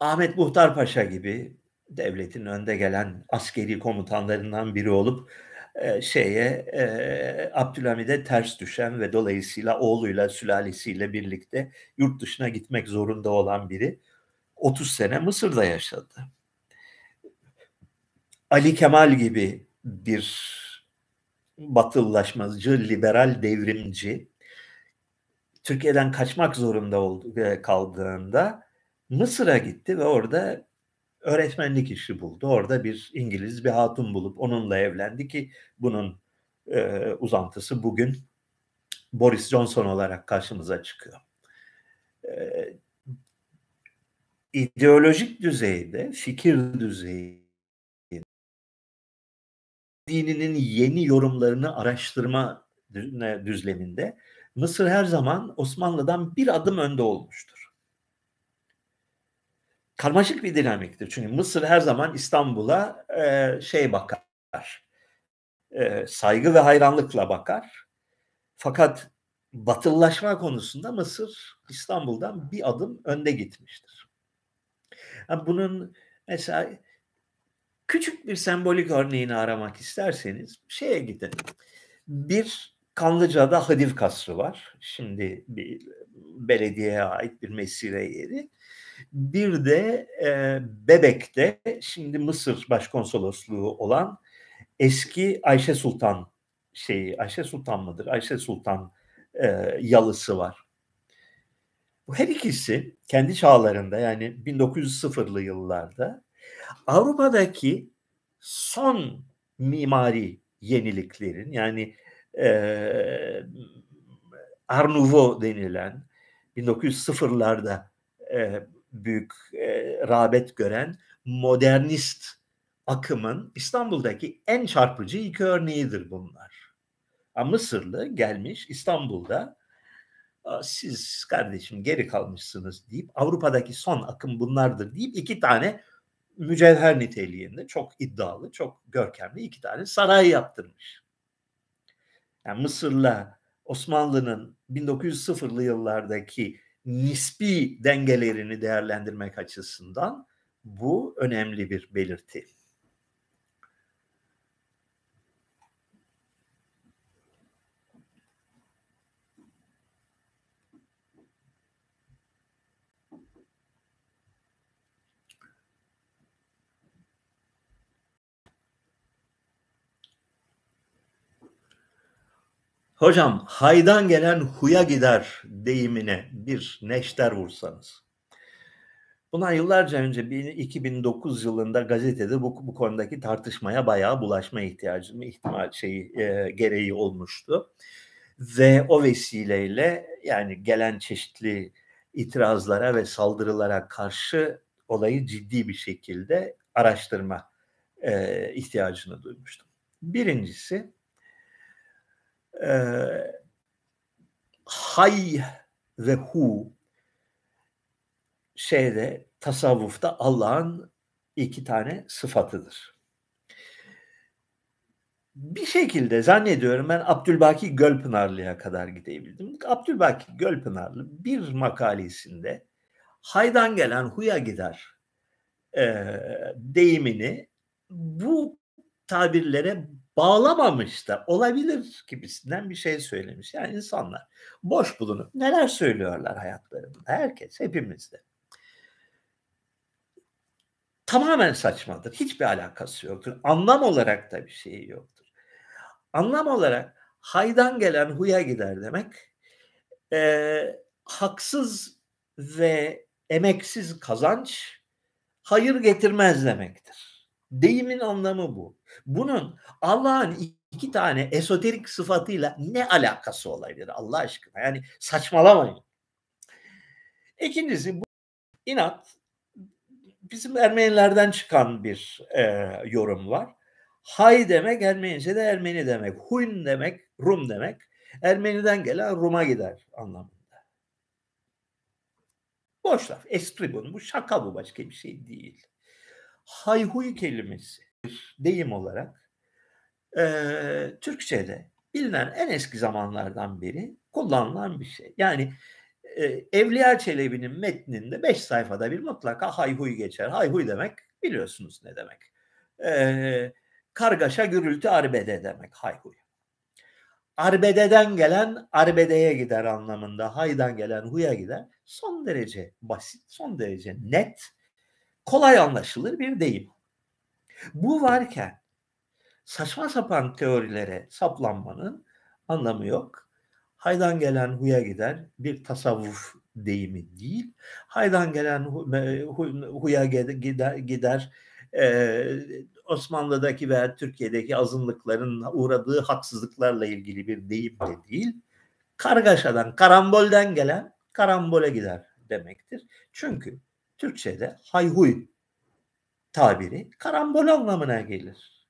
[0.00, 1.56] Ahmet Muhtar Paşa gibi
[1.90, 5.32] devletin önde gelen askeri komutanlarından biri olup
[5.74, 13.30] e, şeye e, Abdülhamid'e ters düşen ve dolayısıyla oğluyla sülalesiyle birlikte yurt dışına gitmek zorunda
[13.30, 14.00] olan biri
[14.56, 16.14] 30 sene Mısır'da yaşadı.
[18.50, 20.58] Ali Kemal gibi bir
[21.58, 24.28] batılılaşmacı, liberal devrimci
[25.64, 28.68] Türkiye'den kaçmak zorunda oldu, e, kaldığında
[29.08, 30.68] Mısır'a gitti ve orada
[31.20, 32.46] öğretmenlik işi buldu.
[32.46, 36.20] Orada bir İngiliz bir hatun bulup onunla evlendi ki bunun
[36.66, 38.16] e, uzantısı bugün
[39.12, 41.20] Boris Johnson olarak karşımıza çıkıyor.
[42.28, 42.72] E,
[44.52, 47.47] ideolojik düzeyde, fikir düzeyinde
[50.08, 52.68] dininin yeni yorumlarını araştırma
[53.44, 54.18] düzleminde
[54.54, 57.68] Mısır her zaman Osmanlı'dan bir adım önde olmuştur.
[59.96, 61.08] Karmaşık bir dinamiktir.
[61.10, 64.84] Çünkü Mısır her zaman İstanbul'a e, şey bakar,
[65.70, 67.86] e, saygı ve hayranlıkla bakar.
[68.56, 69.10] Fakat
[69.52, 74.08] batılılaşma konusunda Mısır İstanbul'dan bir adım önde gitmiştir.
[75.28, 75.94] Yani bunun
[76.28, 76.70] mesela
[77.88, 81.30] küçük bir sembolik örneğini aramak isterseniz şeye gidin.
[82.08, 84.76] Bir Kanlıca'da Hadiv Kasrı var.
[84.80, 85.88] Şimdi bir
[86.38, 88.50] belediyeye ait bir mesire yeri.
[89.12, 90.58] Bir de e,
[90.88, 94.18] Bebek'te şimdi Mısır Başkonsolosluğu olan
[94.78, 96.30] eski Ayşe Sultan
[96.72, 98.06] şeyi Ayşe Sultan mıdır?
[98.06, 98.92] Ayşe Sultan
[99.34, 99.46] e,
[99.80, 100.56] yalısı var.
[102.08, 106.27] Bu her ikisi kendi çağlarında yani 1900'lı yıllarda
[106.86, 107.90] Avrupa'daki
[108.40, 109.24] son
[109.58, 111.96] mimari yeniliklerin yani
[112.38, 112.48] e,
[114.68, 114.90] Art
[115.42, 116.04] denilen
[116.56, 117.86] 1900'larda
[118.34, 122.24] e, büyük e, rağbet gören modernist
[122.86, 126.68] akımın İstanbul'daki en çarpıcı iki örneğidir bunlar.
[127.44, 129.56] Mısırlı gelmiş İstanbul'da
[130.62, 135.80] siz kardeşim geri kalmışsınız deyip Avrupa'daki son akım bunlardır deyip iki tane
[136.38, 141.02] mücevher niteliğinde çok iddialı, çok görkemli iki tane saray yaptırmış.
[142.46, 150.26] Yani Mısır'la Osmanlı'nın 1900'lı yıllardaki nispi dengelerini değerlendirmek açısından
[150.64, 152.46] bu önemli bir belirti.
[172.98, 178.04] Hocam haydan gelen huya gider deyimine bir neşter vursanız.
[179.32, 180.22] Bundan yıllarca önce
[180.52, 187.70] 2009 yılında gazetede bu, bu konudaki tartışmaya bayağı bulaşma ihtiyacı ihtimal şeyi e, gereği olmuştu.
[188.38, 191.72] Ve o vesileyle yani gelen çeşitli
[192.14, 197.50] itirazlara ve saldırılara karşı olayı ciddi bir şekilde araştırma
[198.02, 199.68] e, ihtiyacını duymuştum.
[200.02, 200.97] Birincisi
[202.64, 202.72] e,
[204.64, 205.40] hay
[205.98, 206.72] ve hu
[208.56, 210.92] şeyde tasavvufta Allah'ın
[211.36, 212.98] iki tane sıfatıdır.
[215.34, 219.58] Bir şekilde zannediyorum ben Abdülbaki Gölpınarlı'ya kadar gidebildim.
[219.66, 222.66] Abdülbaki Gölpınarlı bir makalesinde
[223.22, 224.86] haydan gelen huya gider
[225.76, 226.04] e,
[226.56, 227.48] deyimini
[227.90, 228.58] bu
[229.06, 229.88] tabirlere
[230.18, 233.54] bağlamamış da olabilir gibisinden bir şey söylemiş.
[233.54, 234.26] Yani insanlar
[234.62, 236.98] boş bulunup neler söylüyorlar hayatlarında.
[237.06, 238.22] Herkes, hepimizde.
[241.06, 242.12] Tamamen saçmadır.
[242.12, 243.40] Hiçbir alakası yoktur.
[243.44, 245.26] Anlam olarak da bir şeyi yoktur.
[246.12, 249.12] Anlam olarak haydan gelen huya gider demek
[250.12, 251.98] e, haksız
[252.38, 254.80] ve emeksiz kazanç
[255.42, 257.28] hayır getirmez demektir.
[257.50, 258.77] Deyimin anlamı bu.
[259.06, 260.36] Bunun Allah'ın
[260.70, 264.60] iki tane esoterik sıfatıyla ne alakası olabilir Allah aşkına?
[264.60, 265.84] Yani saçmalamayın.
[267.40, 268.04] İkincisi bu
[268.66, 269.16] inat
[270.22, 272.42] bizim Ermenilerden çıkan bir e,
[272.86, 273.48] yorum var.
[274.02, 276.18] Hay demek Ermenice de Ermeni demek.
[276.18, 277.82] Hun demek Rum demek.
[278.22, 280.64] Ermeniden gelen Rum'a gider anlamında.
[282.84, 283.24] Boş laf.
[283.26, 283.92] Espri bunu.
[283.94, 285.66] Bu şaka bu başka bir şey değil.
[286.44, 287.87] Hayhuy kelimesi
[288.38, 289.30] deyim olarak
[290.18, 290.24] e,
[291.00, 295.14] Türkçe'de bilinen en eski zamanlardan beri kullanılan bir şey.
[295.18, 295.52] Yani
[296.16, 300.28] e, Evliya Çelebi'nin metninde beş sayfada bir mutlaka hayhuy geçer.
[300.28, 300.92] Hayhuy demek
[301.22, 302.18] biliyorsunuz ne demek.
[302.84, 303.52] E,
[303.94, 306.14] kargaşa, gürültü, arbede demek hayhuy.
[307.36, 310.36] Arbededen gelen arbedeye gider anlamında.
[310.36, 311.64] Haydan gelen huya gider.
[311.84, 314.42] Son derece basit, son derece net,
[315.26, 316.70] kolay anlaşılır bir deyim.
[317.74, 318.60] Bu varken
[319.44, 322.04] saçma sapan teorilere saplanmanın
[322.48, 323.28] anlamı yok.
[323.76, 327.52] Haydan gelen huya gider bir tasavvuf deyimi değil.
[327.86, 328.64] Haydan gelen
[329.80, 331.32] huya gider, gider
[331.78, 332.24] e,
[332.84, 338.36] Osmanlı'daki veya Türkiye'deki azınlıkların uğradığı haksızlıklarla ilgili bir deyim de değil.
[338.96, 342.86] Kargaşadan, karambolden gelen karambole gider demektir.
[343.12, 343.60] Çünkü
[343.98, 345.26] Türkçe'de hayhuy
[346.32, 348.68] tabiri karambol anlamına gelir.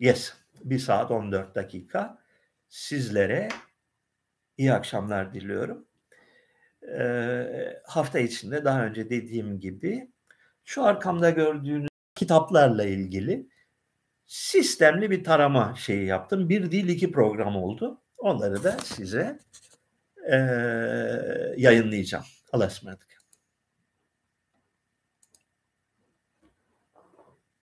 [0.00, 0.34] Yes.
[0.64, 2.18] bir saat 14 dakika
[2.68, 3.48] sizlere
[4.58, 5.86] iyi akşamlar diliyorum.
[6.98, 10.10] Ee, hafta içinde daha önce dediğim gibi
[10.64, 13.48] şu arkamda gördüğünüz kitaplarla ilgili
[14.26, 16.48] sistemli bir tarama şeyi yaptım.
[16.48, 18.00] Bir değil iki program oldu.
[18.18, 19.38] Onları da size
[20.30, 20.36] e,
[21.56, 22.24] yayınlayacağım.
[22.52, 23.09] Allah'a ısmarladık.